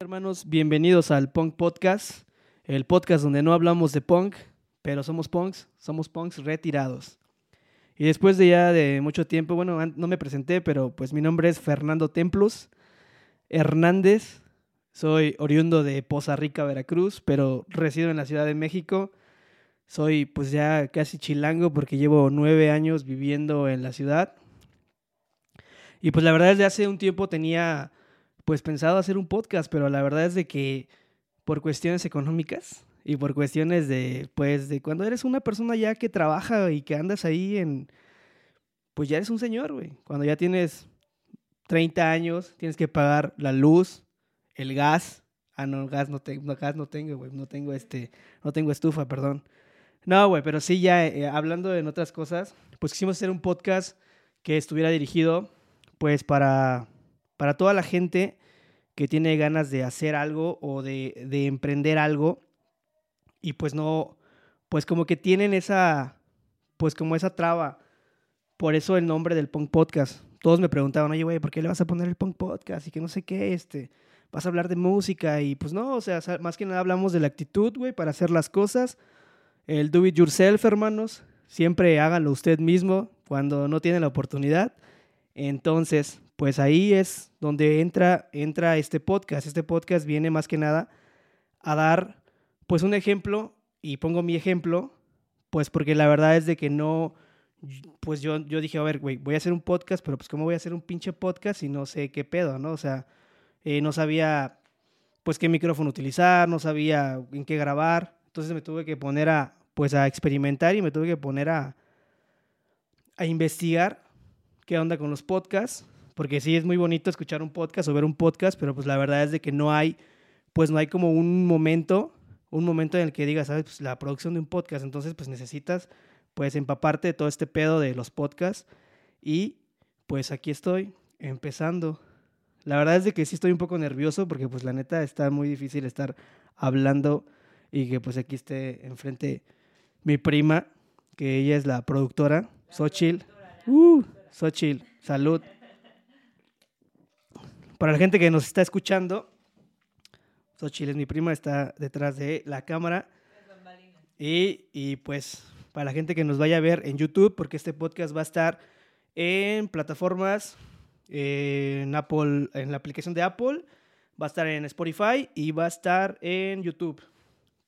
Hermanos, 0.00 0.48
bienvenidos 0.48 1.10
al 1.10 1.30
Punk 1.30 1.54
Podcast, 1.54 2.28
el 2.64 2.84
podcast 2.84 3.22
donde 3.22 3.42
no 3.42 3.52
hablamos 3.52 3.92
de 3.92 4.00
punk, 4.00 4.34
pero 4.82 5.02
somos 5.02 5.28
punks, 5.28 5.68
somos 5.78 6.08
punks 6.08 6.38
retirados. 6.38 7.18
Y 7.96 8.04
después 8.04 8.38
de 8.38 8.48
ya 8.48 8.72
de 8.72 9.00
mucho 9.00 9.26
tiempo, 9.26 9.54
bueno, 9.54 9.86
no 9.86 10.06
me 10.08 10.18
presenté, 10.18 10.60
pero 10.60 10.90
pues 10.96 11.12
mi 11.12 11.20
nombre 11.20 11.48
es 11.48 11.60
Fernando 11.60 12.08
Templos 12.08 12.70
Hernández. 13.48 14.42
Soy 14.92 15.36
oriundo 15.38 15.84
de 15.84 16.02
Poza 16.02 16.34
Rica, 16.34 16.64
Veracruz, 16.64 17.20
pero 17.20 17.66
resido 17.68 18.10
en 18.10 18.16
la 18.16 18.26
Ciudad 18.26 18.46
de 18.46 18.54
México. 18.54 19.12
Soy 19.86 20.24
pues 20.26 20.50
ya 20.50 20.88
casi 20.88 21.18
chilango 21.18 21.72
porque 21.72 21.96
llevo 21.96 22.30
nueve 22.30 22.70
años 22.70 23.04
viviendo 23.04 23.68
en 23.68 23.82
la 23.82 23.92
ciudad. 23.92 24.34
Y 26.00 26.10
pues 26.10 26.24
la 26.24 26.32
verdad 26.32 26.52
es 26.52 26.58
de 26.58 26.64
hace 26.64 26.88
un 26.88 26.98
tiempo 26.98 27.28
tenía 27.28 27.92
pues 28.44 28.62
pensado 28.62 28.98
hacer 28.98 29.16
un 29.16 29.26
podcast, 29.26 29.70
pero 29.70 29.88
la 29.88 30.02
verdad 30.02 30.26
es 30.26 30.34
de 30.34 30.46
que 30.46 30.88
por 31.44 31.60
cuestiones 31.60 32.04
económicas 32.04 32.84
y 33.04 33.16
por 33.16 33.34
cuestiones 33.34 33.88
de 33.88 34.28
pues 34.34 34.68
de 34.68 34.80
cuando 34.82 35.04
eres 35.04 35.24
una 35.24 35.40
persona 35.40 35.76
ya 35.76 35.94
que 35.94 36.08
trabaja 36.08 36.70
y 36.70 36.82
que 36.82 36.96
andas 36.96 37.24
ahí 37.24 37.58
en 37.58 37.88
pues 38.94 39.08
ya 39.08 39.16
eres 39.16 39.30
un 39.30 39.38
señor, 39.38 39.72
güey. 39.72 39.92
Cuando 40.04 40.24
ya 40.24 40.36
tienes 40.36 40.86
30 41.66 42.10
años, 42.10 42.54
tienes 42.56 42.76
que 42.76 42.88
pagar 42.88 43.34
la 43.36 43.52
luz, 43.52 44.04
el 44.54 44.74
gas. 44.74 45.24
Ah, 45.56 45.66
no, 45.66 45.86
gas 45.86 46.08
no 46.08 46.20
tengo, 46.20 46.54
gas 46.56 46.76
no 46.76 46.86
tengo, 46.86 47.16
güey. 47.16 47.30
No 47.32 47.46
tengo 47.46 47.72
este, 47.72 48.10
no 48.42 48.52
tengo 48.52 48.70
estufa, 48.70 49.06
perdón. 49.06 49.44
No, 50.06 50.28
güey, 50.28 50.42
pero 50.42 50.60
sí 50.60 50.80
ya 50.80 51.06
eh, 51.06 51.28
hablando 51.28 51.74
en 51.74 51.86
otras 51.86 52.12
cosas, 52.12 52.54
pues 52.78 52.92
quisimos 52.92 53.16
hacer 53.16 53.30
un 53.30 53.40
podcast 53.40 53.98
que 54.42 54.56
estuviera 54.56 54.90
dirigido 54.90 55.48
pues 55.98 56.24
para 56.24 56.86
para 57.36 57.56
toda 57.56 57.74
la 57.74 57.82
gente 57.82 58.38
que 58.94 59.08
tiene 59.08 59.36
ganas 59.36 59.70
de 59.70 59.82
hacer 59.82 60.14
algo 60.14 60.58
o 60.60 60.82
de, 60.82 61.26
de 61.28 61.46
emprender 61.46 61.98
algo 61.98 62.42
y 63.40 63.54
pues 63.54 63.74
no, 63.74 64.16
pues 64.68 64.86
como 64.86 65.04
que 65.04 65.16
tienen 65.16 65.52
esa, 65.52 66.16
pues 66.76 66.94
como 66.94 67.16
esa 67.16 67.34
traba. 67.34 67.78
Por 68.56 68.74
eso 68.74 68.96
el 68.96 69.06
nombre 69.06 69.34
del 69.34 69.48
Punk 69.48 69.70
Podcast. 69.70 70.22
Todos 70.40 70.60
me 70.60 70.68
preguntaban, 70.68 71.10
oye, 71.10 71.24
güey, 71.24 71.40
¿por 71.40 71.50
qué 71.50 71.60
le 71.60 71.68
vas 71.68 71.80
a 71.80 71.86
poner 71.86 72.08
el 72.08 72.14
Punk 72.14 72.36
Podcast? 72.36 72.86
Y 72.86 72.90
que 72.90 73.00
no 73.00 73.08
sé 73.08 73.22
qué, 73.22 73.52
este, 73.52 73.90
vas 74.30 74.46
a 74.46 74.48
hablar 74.48 74.68
de 74.68 74.76
música 74.76 75.42
y 75.42 75.56
pues 75.56 75.72
no, 75.72 75.96
o 75.96 76.00
sea, 76.00 76.20
más 76.40 76.56
que 76.56 76.64
nada 76.64 76.80
hablamos 76.80 77.12
de 77.12 77.20
la 77.20 77.26
actitud, 77.26 77.72
güey, 77.76 77.92
para 77.92 78.10
hacer 78.10 78.30
las 78.30 78.48
cosas. 78.48 78.96
El 79.66 79.90
do 79.90 80.04
it 80.06 80.14
yourself, 80.16 80.64
hermanos. 80.64 81.22
Siempre 81.46 81.98
háganlo 81.98 82.30
usted 82.30 82.58
mismo 82.58 83.10
cuando 83.26 83.66
no 83.66 83.80
tiene 83.80 84.00
la 84.00 84.08
oportunidad. 84.08 84.74
Entonces, 85.34 86.20
pues 86.36 86.58
ahí 86.58 86.92
es 86.92 87.32
donde 87.40 87.80
entra, 87.80 88.28
entra 88.32 88.76
este 88.76 89.00
podcast. 89.00 89.46
Este 89.46 89.62
podcast 89.62 90.06
viene 90.06 90.30
más 90.30 90.48
que 90.48 90.58
nada 90.58 90.90
a 91.60 91.74
dar 91.74 92.22
pues 92.66 92.82
un 92.82 92.92
ejemplo 92.92 93.54
y 93.80 93.96
pongo 93.96 94.22
mi 94.22 94.36
ejemplo, 94.36 94.92
pues 95.50 95.70
porque 95.70 95.94
la 95.94 96.08
verdad 96.08 96.36
es 96.36 96.44
de 96.44 96.56
que 96.56 96.68
no, 96.68 97.14
pues 98.00 98.20
yo, 98.20 98.38
yo 98.38 98.60
dije, 98.60 98.78
a 98.78 98.82
ver, 98.82 98.98
güey, 98.98 99.16
voy 99.16 99.34
a 99.34 99.38
hacer 99.38 99.52
un 99.52 99.60
podcast, 99.62 100.04
pero 100.04 100.18
pues 100.18 100.28
cómo 100.28 100.44
voy 100.44 100.54
a 100.54 100.56
hacer 100.58 100.74
un 100.74 100.82
pinche 100.82 101.12
podcast 101.12 101.62
y 101.62 101.68
no 101.70 101.86
sé 101.86 102.10
qué 102.10 102.24
pedo, 102.24 102.58
¿no? 102.58 102.72
O 102.72 102.76
sea, 102.76 103.06
eh, 103.64 103.80
no 103.80 103.92
sabía 103.92 104.58
pues 105.22 105.38
qué 105.38 105.48
micrófono 105.48 105.88
utilizar, 105.88 106.48
no 106.48 106.58
sabía 106.58 107.22
en 107.32 107.46
qué 107.46 107.56
grabar, 107.56 108.18
entonces 108.34 108.52
me 108.52 108.62
tuve 108.62 108.84
que 108.84 108.96
poner 108.96 109.28
a, 109.28 109.54
pues 109.74 109.94
a 109.94 110.08
experimentar 110.08 110.74
y 110.74 110.82
me 110.82 110.90
tuve 110.90 111.06
que 111.06 111.16
poner 111.16 111.48
a, 111.48 111.76
a 113.16 113.26
investigar 113.26 114.02
qué 114.66 114.76
onda 114.76 114.98
con 114.98 115.08
los 115.08 115.22
podcasts, 115.22 115.86
porque 116.14 116.40
sí 116.40 116.56
es 116.56 116.64
muy 116.64 116.76
bonito 116.76 117.10
escuchar 117.10 117.42
un 117.42 117.50
podcast 117.50 117.88
o 117.88 117.94
ver 117.94 118.04
un 118.04 118.16
podcast, 118.16 118.58
pero 118.58 118.74
pues 118.74 118.88
la 118.88 118.96
verdad 118.96 119.22
es 119.22 119.30
de 119.30 119.40
que 119.40 119.52
no 119.52 119.72
hay, 119.72 119.96
pues 120.52 120.72
no 120.72 120.78
hay 120.78 120.88
como 120.88 121.12
un 121.12 121.46
momento, 121.46 122.12
un 122.50 122.64
momento 122.64 122.98
en 122.98 123.04
el 123.04 123.12
que 123.12 123.24
digas, 123.24 123.46
sabes, 123.46 123.66
pues 123.66 123.80
la 123.80 124.00
producción 124.00 124.34
de 124.34 124.40
un 124.40 124.46
podcast, 124.46 124.84
entonces 124.84 125.14
pues 125.14 125.28
necesitas 125.28 125.88
pues 126.34 126.56
empaparte 126.56 127.06
de 127.06 127.14
todo 127.14 127.28
este 127.28 127.46
pedo 127.46 127.78
de 127.78 127.94
los 127.94 128.10
podcasts 128.10 128.66
y 129.22 129.58
pues 130.08 130.32
aquí 130.32 130.50
estoy 130.50 130.92
empezando. 131.20 132.00
La 132.64 132.78
verdad 132.78 132.96
es 132.96 133.04
de 133.04 133.14
que 133.14 133.26
sí 133.26 133.36
estoy 133.36 133.52
un 133.52 133.58
poco 133.58 133.78
nervioso 133.78 134.26
porque 134.26 134.48
pues 134.48 134.64
la 134.64 134.72
neta 134.72 135.04
está 135.04 135.30
muy 135.30 135.48
difícil 135.48 135.84
estar 135.84 136.16
hablando 136.56 137.24
y 137.74 137.88
que 137.88 138.00
pues 138.00 138.16
aquí 138.16 138.36
esté 138.36 138.86
enfrente 138.86 139.42
mi 140.04 140.16
prima, 140.16 140.68
que 141.16 141.38
ella 141.38 141.56
es 141.56 141.66
la 141.66 141.82
productora, 141.82 142.48
Xochil. 142.70 143.24
Uh, 143.66 144.04
Xochil, 144.30 144.84
salud. 145.00 145.42
Para 147.76 147.90
la 147.90 147.98
gente 147.98 148.20
que 148.20 148.30
nos 148.30 148.46
está 148.46 148.62
escuchando, 148.62 149.28
Xochil 150.56 150.90
es 150.90 150.94
mi 150.94 151.04
prima, 151.04 151.32
está 151.32 151.74
detrás 151.76 152.16
de 152.16 152.44
la 152.46 152.62
cámara. 152.62 153.08
Y, 154.20 154.66
y 154.72 154.94
pues 154.94 155.42
para 155.72 155.86
la 155.86 155.92
gente 155.92 156.14
que 156.14 156.22
nos 156.22 156.38
vaya 156.38 156.58
a 156.58 156.60
ver 156.60 156.80
en 156.84 156.96
YouTube, 156.96 157.34
porque 157.34 157.56
este 157.56 157.72
podcast 157.72 158.14
va 158.14 158.20
a 158.20 158.22
estar 158.22 158.60
en 159.16 159.66
plataformas, 159.66 160.56
en 161.08 161.92
Apple, 161.96 162.50
en 162.54 162.70
la 162.70 162.76
aplicación 162.76 163.14
de 163.14 163.22
Apple, 163.22 163.64
va 164.20 164.26
a 164.26 164.28
estar 164.28 164.46
en 164.46 164.64
Spotify 164.64 165.28
y 165.34 165.50
va 165.50 165.64
a 165.64 165.68
estar 165.68 166.18
en 166.20 166.62
YouTube. 166.62 167.02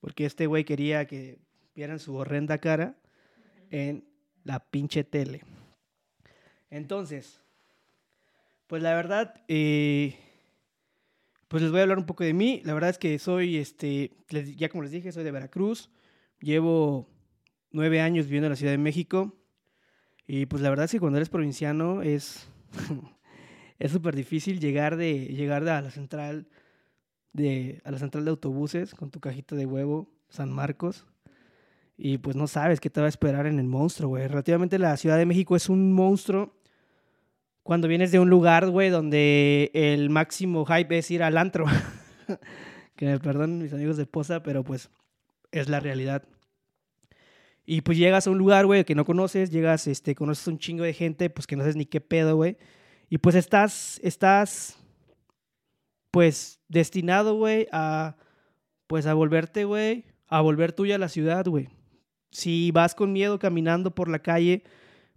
Porque 0.07 0.25
este 0.25 0.47
güey 0.47 0.63
quería 0.63 1.05
que 1.09 1.41
vieran 1.75 1.99
su 1.99 2.15
horrenda 2.15 2.59
cara 2.59 2.95
en 3.73 4.05
la 4.45 4.61
pinche 4.61 5.03
tele. 5.03 5.43
Entonces, 6.71 7.43
pues 8.69 8.85
la 8.85 8.95
verdad, 8.95 9.43
eh, 9.49 10.17
pues 11.49 11.61
les 11.61 11.73
voy 11.73 11.81
a 11.81 11.83
hablar 11.83 11.99
un 11.99 12.07
poco 12.07 12.23
de 12.23 12.35
mí. 12.35 12.63
La 12.65 12.73
verdad 12.73 12.91
es 12.91 12.99
que 12.99 13.19
soy, 13.19 13.57
este, 13.57 14.13
ya 14.57 14.69
como 14.69 14.85
les 14.85 14.93
dije, 14.93 15.11
soy 15.11 15.25
de 15.25 15.33
Veracruz. 15.33 15.91
Llevo 16.39 17.09
nueve 17.73 18.01
años 18.01 18.27
viviendo 18.27 18.47
en 18.47 18.53
la 18.53 18.57
Ciudad 18.57 18.75
de 18.75 18.79
México. 18.79 19.35
Y 20.25 20.47
pues 20.47 20.63
la 20.63 20.71
verdad 20.71 20.85
es 20.85 20.93
que 20.93 21.01
cuando 21.01 21.19
eres 21.19 21.31
provinciano 21.31 22.03
es 22.03 22.49
es 23.81 23.91
súper 23.91 24.15
difícil 24.15 24.61
llegar 24.61 24.97
de 24.97 25.27
llegar 25.27 25.69
a 25.69 25.83
la 25.83 25.91
central 25.91 26.47
de 27.37 27.81
a 27.85 27.91
la 27.91 27.99
central 27.99 28.25
de 28.25 28.31
autobuses 28.31 28.95
con 28.95 29.11
tu 29.11 29.21
cajita 29.21 29.55
de 29.55 29.67
huevo 29.67 30.09
San 30.29 30.51
Marcos 30.51 31.07
y 31.97 32.19
pues 32.19 32.37
no 32.37 32.47
sabes 32.47 32.81
qué 32.81 32.91
te 32.91 33.01
va 33.01 33.07
a 33.07 33.09
esperar 33.09 33.47
en 33.47 33.59
el 33.59 33.67
monstruo, 33.67 34.11
güey. 34.11 34.27
Relativamente 34.27 34.79
la 34.79 34.97
Ciudad 34.97 35.17
de 35.17 35.27
México 35.27 35.57
es 35.57 35.69
un 35.69 35.93
monstruo 35.93 36.55
cuando 37.63 37.89
vienes 37.89 38.13
de 38.13 38.19
un 38.19 38.29
lugar, 38.29 38.69
güey, 38.69 38.91
donde 38.91 39.71
el 39.75 40.11
máximo 40.11 40.65
hype 40.67 40.99
es 40.99 41.11
ir 41.11 41.23
al 41.23 41.39
antro. 41.39 41.65
que 42.97 43.07
me 43.07 43.19
perdonen 43.19 43.63
mis 43.63 43.73
amigos 43.73 43.97
de 43.97 44.07
Poza, 44.07 44.43
pero 44.43 44.63
pues 44.63 44.91
es 45.53 45.69
la 45.69 45.81
realidad. 45.81 46.23
Y 47.65 47.81
pues 47.81 47.99
llegas 47.99 48.27
a 48.27 48.31
un 48.31 48.39
lugar, 48.39 48.67
güey, 48.67 48.85
que 48.85 48.95
no 48.95 49.05
conoces, 49.05 49.51
llegas, 49.51 49.87
este, 49.87 50.15
conoces 50.15 50.47
un 50.47 50.59
chingo 50.59 50.85
de 50.85 50.93
gente, 50.93 51.31
pues 51.31 51.47
que 51.47 51.57
no 51.57 51.63
sabes 51.63 51.77
ni 51.77 51.87
qué 51.87 52.01
pedo, 52.01 52.37
güey. 52.37 52.57
Y 53.09 53.19
pues 53.19 53.35
estás, 53.35 54.01
estás, 54.03 54.79
pues, 56.17 56.63
destinado, 56.69 57.35
güey, 57.35 57.67
a, 57.73 58.17
pues, 58.87 59.05
a 59.05 59.13
volverte, 59.13 59.65
güey, 59.65 60.07
a 60.29 60.41
volver 60.41 60.73
tuya 60.73 60.97
la 60.97 61.11
ciudad, 61.11 61.45
güey. 61.45 61.69
Si 62.31 62.71
vas 62.71 62.95
con 62.95 63.13
miedo 63.13 63.39
caminando 63.39 63.95
por 63.95 64.09
la 64.09 64.21
calle, 64.21 64.63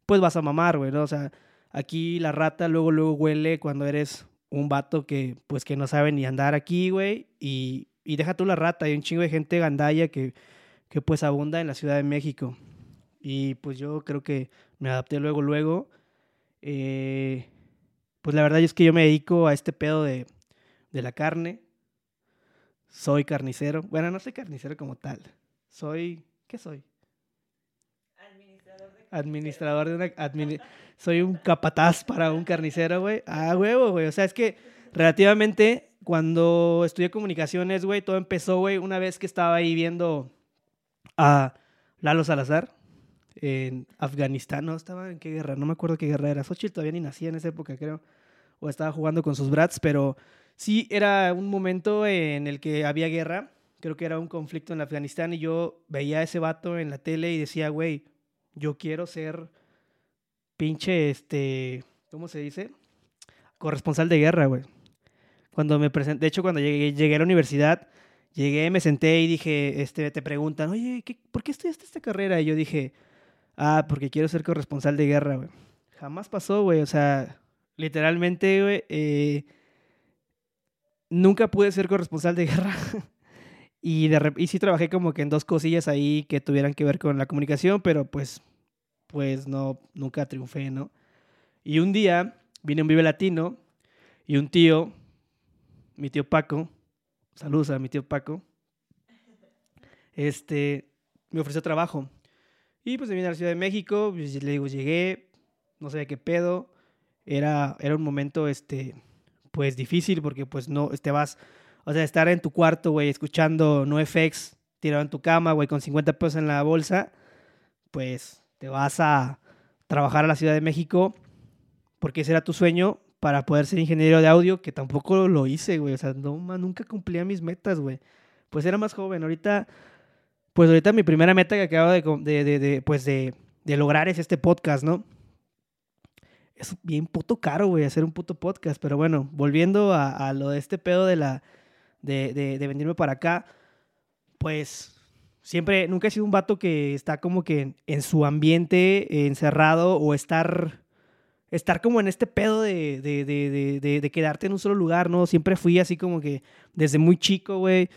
pues 0.06 0.20
vas 0.20 0.36
a 0.36 0.42
mamar, 0.42 0.78
güey, 0.78 0.92
¿no? 0.92 1.04
O 1.04 1.08
sea, 1.08 1.32
aquí 1.72 2.20
la 2.20 2.34
rata 2.34 2.68
luego, 2.68 2.92
luego 2.92 3.14
huele 3.14 3.62
cuando 3.62 3.86
eres 3.86 4.26
un 4.50 4.68
vato 4.68 5.08
que, 5.08 5.38
pues, 5.48 5.64
que 5.64 5.78
no 5.78 5.88
sabe 5.88 6.12
ni 6.12 6.26
andar 6.26 6.54
aquí, 6.54 6.90
güey. 6.90 7.28
Y, 7.40 7.88
y 8.04 8.18
deja 8.18 8.34
tú 8.34 8.44
la 8.44 8.58
rata, 8.58 8.86
hay 8.86 8.94
un 8.94 9.02
chingo 9.02 9.22
de 9.22 9.30
gente 9.30 9.58
gandalla 9.58 10.10
que, 10.10 10.34
que, 10.90 11.00
pues, 11.00 11.24
abunda 11.24 11.62
en 11.62 11.68
la 11.68 11.76
Ciudad 11.76 11.96
de 11.96 12.04
México. 12.04 12.58
Y, 13.22 13.56
pues, 13.56 13.80
yo 13.80 14.02
creo 14.02 14.22
que 14.22 14.50
me 14.80 14.90
adapté 14.90 15.22
luego, 15.22 15.42
luego. 15.42 15.90
Eh, 16.62 17.48
pues, 18.22 18.36
la 18.36 18.44
verdad 18.44 18.60
es 18.60 18.74
que 18.74 18.84
yo 18.84 18.92
me 18.92 19.06
dedico 19.06 19.48
a 19.48 19.54
este 19.54 19.72
pedo 19.72 20.04
de, 20.04 20.26
de 20.92 21.02
la 21.02 21.12
carne. 21.12 21.62
Soy 22.88 23.24
carnicero. 23.26 23.82
Bueno, 23.84 24.12
no 24.12 24.20
soy 24.20 24.34
carnicero 24.34 24.76
como 24.76 24.96
tal. 24.96 25.20
Soy... 25.70 26.26
¿Qué 26.48 26.58
soy? 26.58 26.84
Administrador 29.12 29.90
de 29.90 29.96
una... 29.96 30.06
admini- 30.16 30.62
soy 30.98 31.22
un 31.22 31.36
capataz 31.36 32.04
para 32.04 32.32
un 32.32 32.44
carnicero, 32.44 33.02
güey. 33.02 33.24
Ah, 33.26 33.56
huevo, 33.56 33.92
güey. 33.92 34.08
O 34.08 34.12
sea, 34.12 34.26
es 34.26 34.34
que 34.34 34.58
relativamente 34.94 35.92
cuando 36.04 36.84
estudié 36.86 37.10
comunicaciones, 37.12 37.86
güey, 37.86 38.02
todo 38.02 38.18
empezó, 38.18 38.58
güey, 38.58 38.78
una 38.78 39.00
vez 39.00 39.20
que 39.20 39.26
estaba 39.26 39.56
ahí 39.56 39.76
viendo 39.76 40.32
a 41.18 41.54
Lalo 42.00 42.24
Salazar 42.24 42.76
en 43.36 43.88
Afganistán. 43.98 44.66
No, 44.66 44.76
estaba 44.76 45.12
en 45.12 45.20
qué 45.20 45.32
guerra, 45.32 45.56
no 45.56 45.66
me 45.66 45.74
acuerdo 45.74 45.98
qué 45.98 46.08
guerra 46.08 46.30
era. 46.32 46.44
Xochitl 46.44 46.74
todavía 46.74 46.92
ni 46.94 47.00
nacía 47.00 47.30
en 47.30 47.36
esa 47.36 47.50
época, 47.50 47.78
creo. 47.78 48.02
O 48.60 48.70
estaba 48.70 48.92
jugando 48.92 49.22
con 49.22 49.36
sus 49.36 49.50
brats, 49.50 49.80
pero 49.80 50.18
sí 50.60 50.88
era 50.92 51.34
un 51.34 51.48
momento 51.48 52.06
en 52.06 52.46
el 52.46 52.60
que 52.60 52.86
había 52.86 53.08
guerra. 53.08 53.52
Creo 53.80 53.96
que 53.96 54.04
era 54.06 54.20
un 54.20 54.28
conflicto 54.28 54.74
en 54.74 54.82
Afganistán 54.82 55.34
y 55.34 55.40
yo 55.40 55.82
veía 55.88 56.20
a 56.20 56.24
ese 56.24 56.38
vato 56.38 56.78
en 56.78 56.90
la 56.90 56.98
tele 56.98 57.32
y 57.32 57.40
decía, 57.40 57.70
güey, 57.70 58.04
yo 58.56 58.78
quiero 58.78 59.08
ser 59.08 59.50
pinche, 60.58 61.10
este, 61.10 61.86
¿cómo 62.12 62.28
se 62.28 62.40
dice? 62.40 62.72
Corresponsal 63.58 64.10
de 64.10 64.20
guerra, 64.20 64.48
güey. 64.48 64.64
Cuando 65.52 65.80
me 65.80 65.90
presenté, 65.90 66.22
de 66.22 66.28
hecho, 66.28 66.42
cuando 66.42 66.60
llegué, 66.60 67.16
a 67.16 67.18
la 67.18 67.24
universidad, 67.24 67.88
llegué, 68.34 68.70
me 68.70 68.82
senté 68.82 69.22
y 69.22 69.28
dije, 69.28 69.82
este, 69.82 70.12
te 70.12 70.22
preguntan, 70.22 70.72
oye, 70.72 71.04
¿qué, 71.06 71.18
¿por 71.32 71.42
qué 71.42 71.52
estudiaste 71.52 71.86
esta 71.86 72.02
carrera? 72.02 72.42
Y 72.42 72.46
yo 72.46 72.56
dije, 72.56 72.92
ah, 73.56 73.86
porque 73.88 74.10
quiero 74.10 74.28
ser 74.28 74.44
corresponsal 74.44 74.98
de 74.98 75.08
guerra, 75.08 75.38
güey. 75.38 75.50
Jamás 75.92 76.28
pasó, 76.28 76.64
güey, 76.64 76.82
o 76.82 76.86
sea, 76.86 77.40
literalmente, 77.78 78.62
güey, 78.62 78.84
eh, 78.90 79.46
nunca 81.10 81.50
pude 81.50 81.72
ser 81.72 81.88
corresponsal 81.88 82.36
de 82.36 82.46
guerra. 82.46 82.76
y, 83.82 84.08
de, 84.08 84.34
y 84.38 84.48
sí 84.48 84.60
trabajé 84.60 84.90
como 84.90 85.14
que 85.14 85.22
en 85.22 85.30
dos 85.30 85.46
cosillas 85.46 85.88
ahí 85.88 86.26
que 86.30 86.42
tuvieran 86.42 86.74
que 86.74 86.84
ver 86.84 87.00
con 87.00 87.18
la 87.18 87.26
comunicación, 87.26 87.82
pero 87.82 88.06
pues, 88.06 88.42
pues 89.08 89.48
no, 89.48 89.80
nunca 89.94 90.28
triunfé, 90.28 90.72
¿no? 90.72 90.92
Y 91.64 91.80
un 91.80 91.92
día 91.92 92.42
vine 92.64 92.82
un 92.82 92.88
Vive 92.88 93.04
Latino 93.04 93.58
y 94.26 94.38
un 94.38 94.50
tío, 94.50 94.94
mi 95.96 96.10
tío 96.10 96.28
Paco, 96.28 96.70
saludos 97.36 97.70
a 97.70 97.80
mi 97.80 97.90
tío 97.90 98.08
Paco, 98.08 98.42
este, 100.14 100.90
me 101.32 101.42
ofreció 101.42 101.62
trabajo. 101.62 102.10
Y 102.84 102.98
pues 102.98 103.10
me 103.10 103.16
vine 103.16 103.28
a 103.28 103.32
la 103.32 103.36
Ciudad 103.36 103.52
de 103.52 103.56
México, 103.56 104.12
pues, 104.14 104.42
le 104.42 104.52
digo, 104.52 104.68
llegué, 104.68 105.30
no 105.80 105.90
sabía 105.90 106.08
qué 106.08 106.18
pedo, 106.18 106.74
era, 107.26 107.78
era 107.80 107.96
un 107.96 108.02
momento, 108.02 108.48
este, 108.48 108.96
pues 109.52 109.76
difícil 109.76 110.22
porque 110.22 110.46
pues 110.46 110.70
no, 110.70 110.90
te 110.90 111.12
vas, 111.12 111.38
o 111.84 111.94
sea, 111.94 112.04
estar 112.04 112.28
en 112.28 112.40
tu 112.40 112.52
cuarto, 112.52 112.92
güey, 112.92 113.10
escuchando 113.10 113.86
NoFX 113.86 114.58
tirado 114.80 115.02
en 115.02 115.10
tu 115.10 115.22
cama, 115.22 115.52
güey, 115.52 115.68
con 115.68 115.82
50 115.82 116.14
pesos 116.14 116.36
en 116.38 116.48
la 116.48 116.64
bolsa, 116.64 117.12
pues 117.92 118.42
te 118.58 118.70
vas 118.70 119.00
a 119.00 119.40
trabajar 119.88 120.26
a 120.26 120.28
la 120.28 120.36
Ciudad 120.36 120.54
de 120.54 120.62
México 120.62 121.16
porque 122.00 122.22
ese 122.22 122.32
era 122.32 122.44
tu 122.44 122.54
sueño 122.54 123.00
para 123.20 123.46
poder 123.46 123.66
ser 123.66 123.80
ingeniero 123.80 124.22
de 124.22 124.28
audio, 124.28 124.62
que 124.62 124.72
tampoco 124.72 125.28
lo 125.28 125.48
hice, 125.48 125.78
güey, 125.78 125.94
o 125.94 125.98
sea, 125.98 126.14
no, 126.14 126.38
nunca 126.58 126.86
cumplía 126.86 127.26
mis 127.26 127.42
metas, 127.42 127.80
güey. 127.80 128.00
Pues 128.50 128.66
era 128.66 128.78
más 128.78 128.94
joven, 128.94 129.24
ahorita, 129.24 129.68
pues 130.54 130.70
ahorita 130.70 130.94
mi 130.94 131.04
primera 131.04 131.34
meta 131.34 131.56
que 131.56 131.64
acabo 131.64 131.92
de, 131.92 132.44
de, 132.44 132.60
de 132.60 132.82
pues 132.82 133.04
de, 133.04 133.34
de 133.66 133.78
lograr 133.78 134.08
es 134.08 134.20
este 134.20 134.38
podcast, 134.38 134.84
¿no? 134.84 135.04
Es 136.60 136.76
bien 136.84 137.08
puto 137.08 137.40
caro, 137.40 137.68
güey, 137.68 137.86
hacer 137.86 138.04
un 138.04 138.12
puto 138.12 138.36
podcast. 138.36 138.80
Pero 138.82 138.98
bueno, 138.98 139.30
volviendo 139.32 139.94
a, 139.94 140.32
lo 140.34 140.50
de 140.50 140.60
este 140.60 140.78
pedo 140.78 141.06
de 141.06 141.16
la. 141.16 141.44
De, 142.02 142.34
de, 142.34 142.68
venirme 142.68 142.96
para 142.96 143.14
acá, 143.14 143.46
pues 144.38 144.96
siempre, 145.42 145.88
nunca 145.90 146.08
he 146.08 146.12
sido 146.12 146.24
un 146.24 146.32
vato 146.32 146.58
que 146.58 146.94
está 146.94 147.20
como 147.20 147.44
que 147.44 147.76
en, 147.88 148.02
su 148.02 148.26
ambiente 148.26 149.28
encerrado 149.28 149.98
o 149.98 150.14
estar, 150.14 150.82
estar 151.52 151.82
como 151.82 152.00
en 152.00 152.08
este 152.08 152.26
pedo 152.26 152.62
de, 152.62 153.02
de, 153.02 154.00
de, 154.02 154.12
quedarte 154.12 154.48
en 154.48 154.54
un 154.54 154.60
solo 154.60 154.76
lugar, 154.76 155.10
¿no? 155.10 155.28
Siempre 155.28 155.58
fui 155.58 155.78
así 155.78 155.98
como 155.98 156.22
que 156.22 156.42
desde 156.74 157.00
muy 157.00 157.18
chico, 157.18 157.58
güey, 157.58 157.90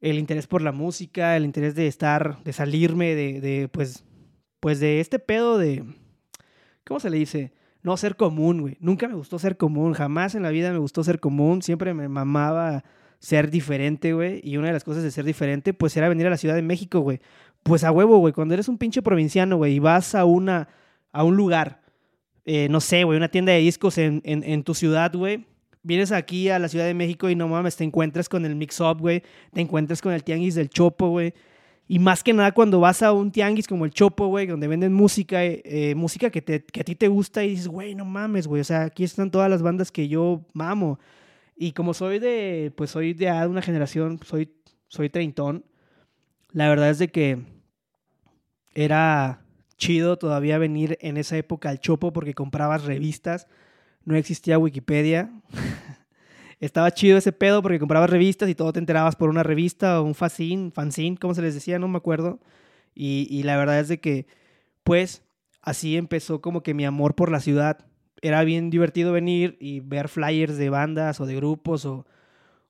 el 0.00 0.20
interés 0.20 0.46
por 0.46 0.62
la 0.62 0.70
música, 0.70 1.36
el 1.36 1.44
interés 1.44 1.74
de 1.74 1.88
estar, 1.88 2.42
de 2.44 2.52
salirme 2.52 3.16
de, 3.16 3.40
de 3.40 3.68
pues, 3.68 4.04
pues 4.60 4.78
de 4.78 5.00
este 5.00 5.18
pedo 5.18 5.58
de, 5.58 5.84
¿cómo 6.84 7.00
se 7.00 7.10
le 7.10 7.16
dice? 7.16 7.52
No 7.82 7.96
ser 7.96 8.16
común, 8.16 8.60
güey. 8.60 8.76
Nunca 8.80 9.08
me 9.08 9.14
gustó 9.14 9.38
ser 9.38 9.56
común, 9.56 9.94
jamás 9.94 10.34
en 10.34 10.42
la 10.42 10.50
vida 10.50 10.72
me 10.72 10.78
gustó 10.78 11.02
ser 11.02 11.20
común, 11.20 11.62
siempre 11.62 11.94
me 11.94 12.08
mamaba 12.08 12.84
ser 13.18 13.50
diferente, 13.50 14.12
güey. 14.12 14.40
Y 14.42 14.56
una 14.56 14.68
de 14.68 14.72
las 14.72 14.84
cosas 14.84 15.02
de 15.02 15.10
ser 15.10 15.24
diferente, 15.24 15.72
pues 15.74 15.96
era 15.96 16.08
venir 16.08 16.26
a 16.26 16.30
la 16.30 16.36
Ciudad 16.36 16.54
de 16.54 16.62
México, 16.62 17.00
güey. 17.00 17.20
Pues 17.62 17.84
a 17.84 17.92
huevo, 17.92 18.18
güey, 18.18 18.32
cuando 18.32 18.54
eres 18.54 18.68
un 18.68 18.78
pinche 18.78 19.02
provinciano, 19.02 19.56
güey, 19.56 19.74
y 19.74 19.78
vas 19.78 20.14
a, 20.14 20.24
una, 20.24 20.68
a 21.12 21.24
un 21.24 21.36
lugar, 21.36 21.82
eh, 22.44 22.68
no 22.70 22.80
sé, 22.80 23.04
güey, 23.04 23.16
una 23.16 23.28
tienda 23.28 23.52
de 23.52 23.58
discos 23.58 23.98
en, 23.98 24.22
en, 24.24 24.42
en 24.44 24.62
tu 24.64 24.74
ciudad, 24.74 25.12
güey. 25.14 25.46
Vienes 25.82 26.12
aquí 26.12 26.50
a 26.50 26.58
la 26.58 26.68
Ciudad 26.68 26.84
de 26.84 26.94
México 26.94 27.30
y 27.30 27.34
no 27.34 27.48
mames, 27.48 27.76
te 27.76 27.84
encuentras 27.84 28.28
con 28.28 28.44
el 28.44 28.54
mix-up, 28.54 28.98
güey. 28.98 29.22
Te 29.52 29.60
encuentras 29.62 30.02
con 30.02 30.12
el 30.12 30.24
tianguis 30.24 30.54
del 30.54 30.68
Chopo, 30.68 31.08
güey. 31.08 31.32
Y 31.92 31.98
más 31.98 32.22
que 32.22 32.32
nada 32.32 32.52
cuando 32.52 32.78
vas 32.78 33.02
a 33.02 33.10
un 33.12 33.32
tianguis 33.32 33.66
como 33.66 33.84
el 33.84 33.90
Chopo, 33.90 34.28
güey, 34.28 34.46
donde 34.46 34.68
venden 34.68 34.92
música, 34.92 35.44
eh, 35.44 35.60
eh, 35.64 35.96
música 35.96 36.30
que, 36.30 36.40
te, 36.40 36.62
que 36.62 36.82
a 36.82 36.84
ti 36.84 36.94
te 36.94 37.08
gusta 37.08 37.42
y 37.42 37.48
dices, 37.50 37.66
güey, 37.66 37.96
no 37.96 38.04
mames, 38.04 38.46
güey, 38.46 38.60
o 38.60 38.64
sea, 38.64 38.84
aquí 38.84 39.02
están 39.02 39.32
todas 39.32 39.50
las 39.50 39.60
bandas 39.60 39.90
que 39.90 40.06
yo 40.06 40.46
mamo. 40.52 41.00
Y 41.56 41.72
como 41.72 41.92
soy 41.92 42.20
de, 42.20 42.72
pues 42.76 42.90
soy 42.92 43.12
de 43.12 43.32
una 43.44 43.60
generación, 43.60 44.20
soy, 44.24 44.52
soy 44.86 45.10
treintón, 45.10 45.64
la 46.52 46.68
verdad 46.68 46.90
es 46.90 47.00
de 47.00 47.08
que 47.08 47.42
era 48.72 49.42
chido 49.76 50.16
todavía 50.16 50.58
venir 50.58 50.96
en 51.00 51.16
esa 51.16 51.36
época 51.38 51.70
al 51.70 51.80
Chopo 51.80 52.12
porque 52.12 52.34
comprabas 52.34 52.84
revistas, 52.84 53.48
no 54.04 54.14
existía 54.14 54.60
Wikipedia. 54.60 55.32
estaba 56.60 56.90
chido 56.92 57.16
ese 57.16 57.32
pedo 57.32 57.62
porque 57.62 57.78
comprabas 57.78 58.10
revistas 58.10 58.48
y 58.48 58.54
todo 58.54 58.72
te 58.72 58.78
enterabas 58.78 59.16
por 59.16 59.30
una 59.30 59.42
revista 59.42 60.00
o 60.00 60.04
un 60.04 60.14
fanzine, 60.14 60.70
fanzine, 60.70 61.16
como 61.16 61.34
se 61.34 61.42
les 61.42 61.54
decía, 61.54 61.78
no 61.78 61.88
me 61.88 61.96
acuerdo. 61.96 62.38
Y, 62.94 63.26
y, 63.30 63.42
la 63.44 63.56
verdad 63.56 63.80
es 63.80 63.88
de 63.88 64.00
que, 64.00 64.26
pues, 64.84 65.22
así 65.62 65.96
empezó 65.96 66.40
como 66.40 66.62
que 66.62 66.74
mi 66.74 66.84
amor 66.84 67.14
por 67.14 67.30
la 67.30 67.40
ciudad. 67.40 67.86
Era 68.22 68.44
bien 68.44 68.68
divertido 68.70 69.12
venir 69.12 69.56
y 69.60 69.80
ver 69.80 70.08
flyers 70.08 70.58
de 70.58 70.68
bandas 70.68 71.20
o 71.20 71.26
de 71.26 71.36
grupos 71.36 71.86
o, 71.86 72.06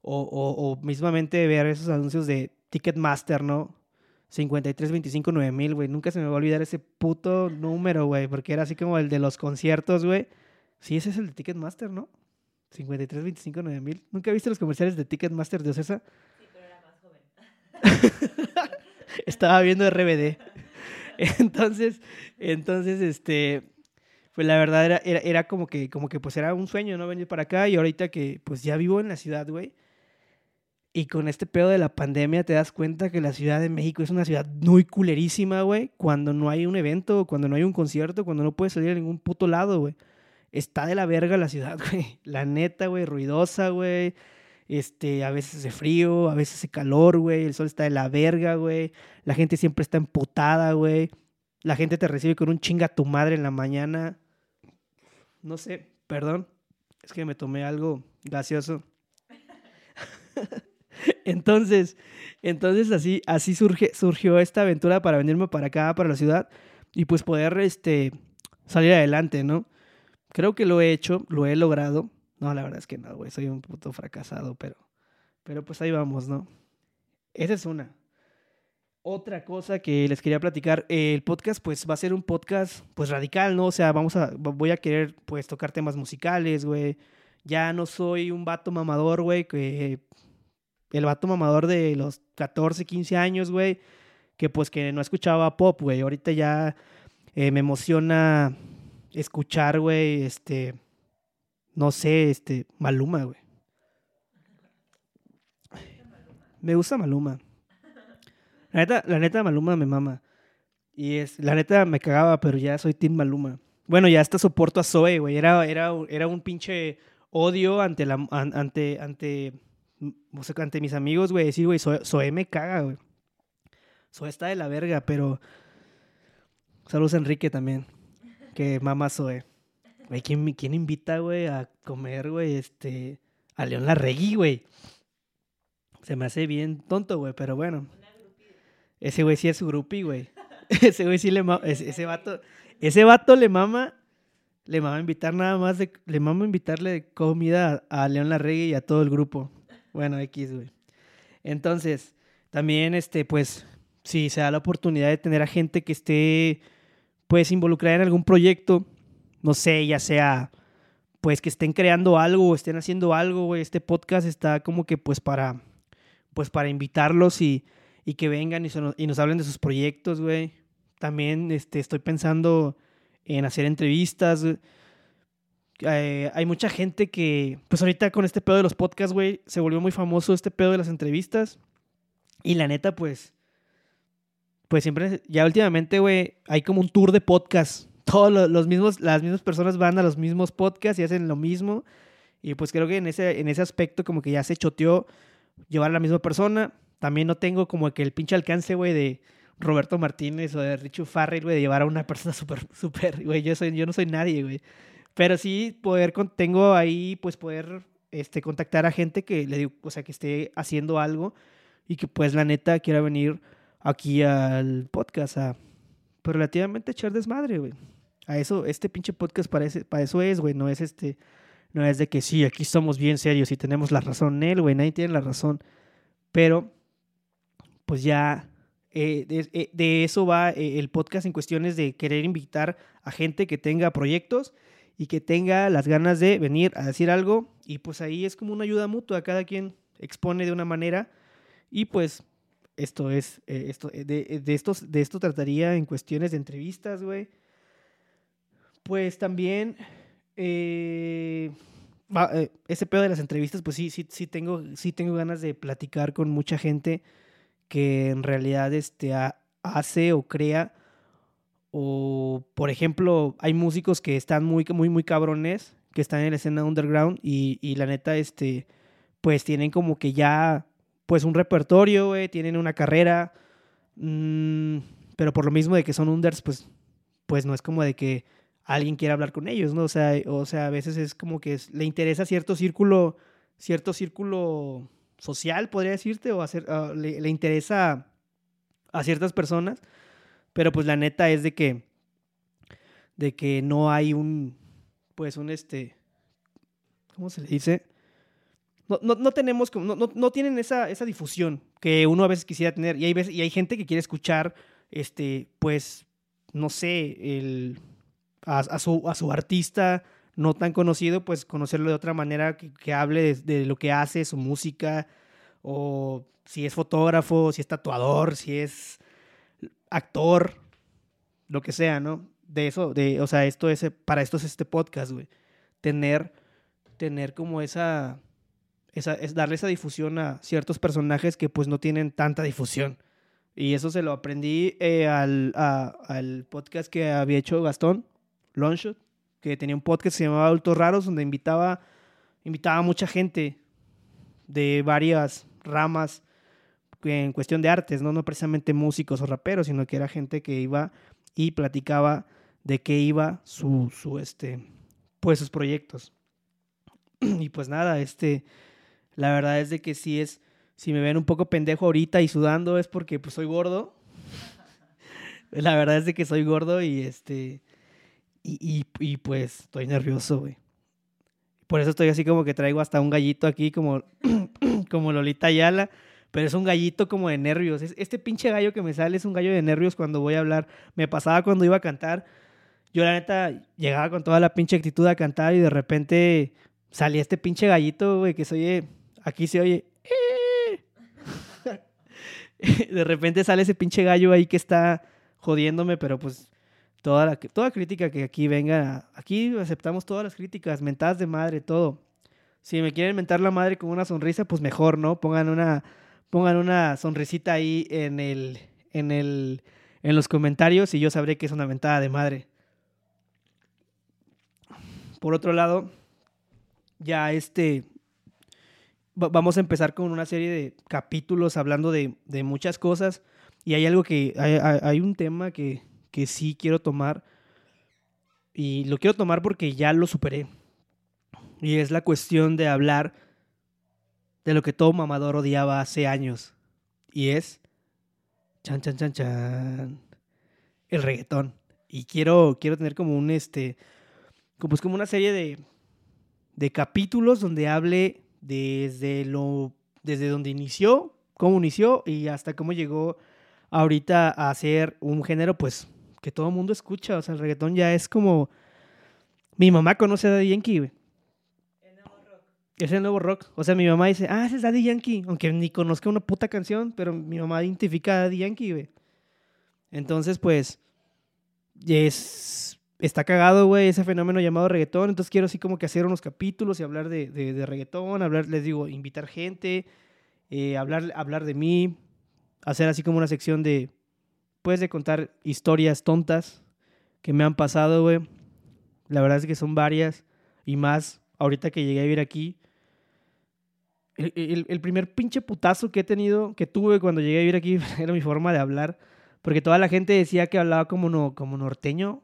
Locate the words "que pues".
26.09-26.37, 28.09-28.63, 94.37-94.71, 164.85-165.21, 177.11-177.81, 211.97-212.35, 331.37-331.68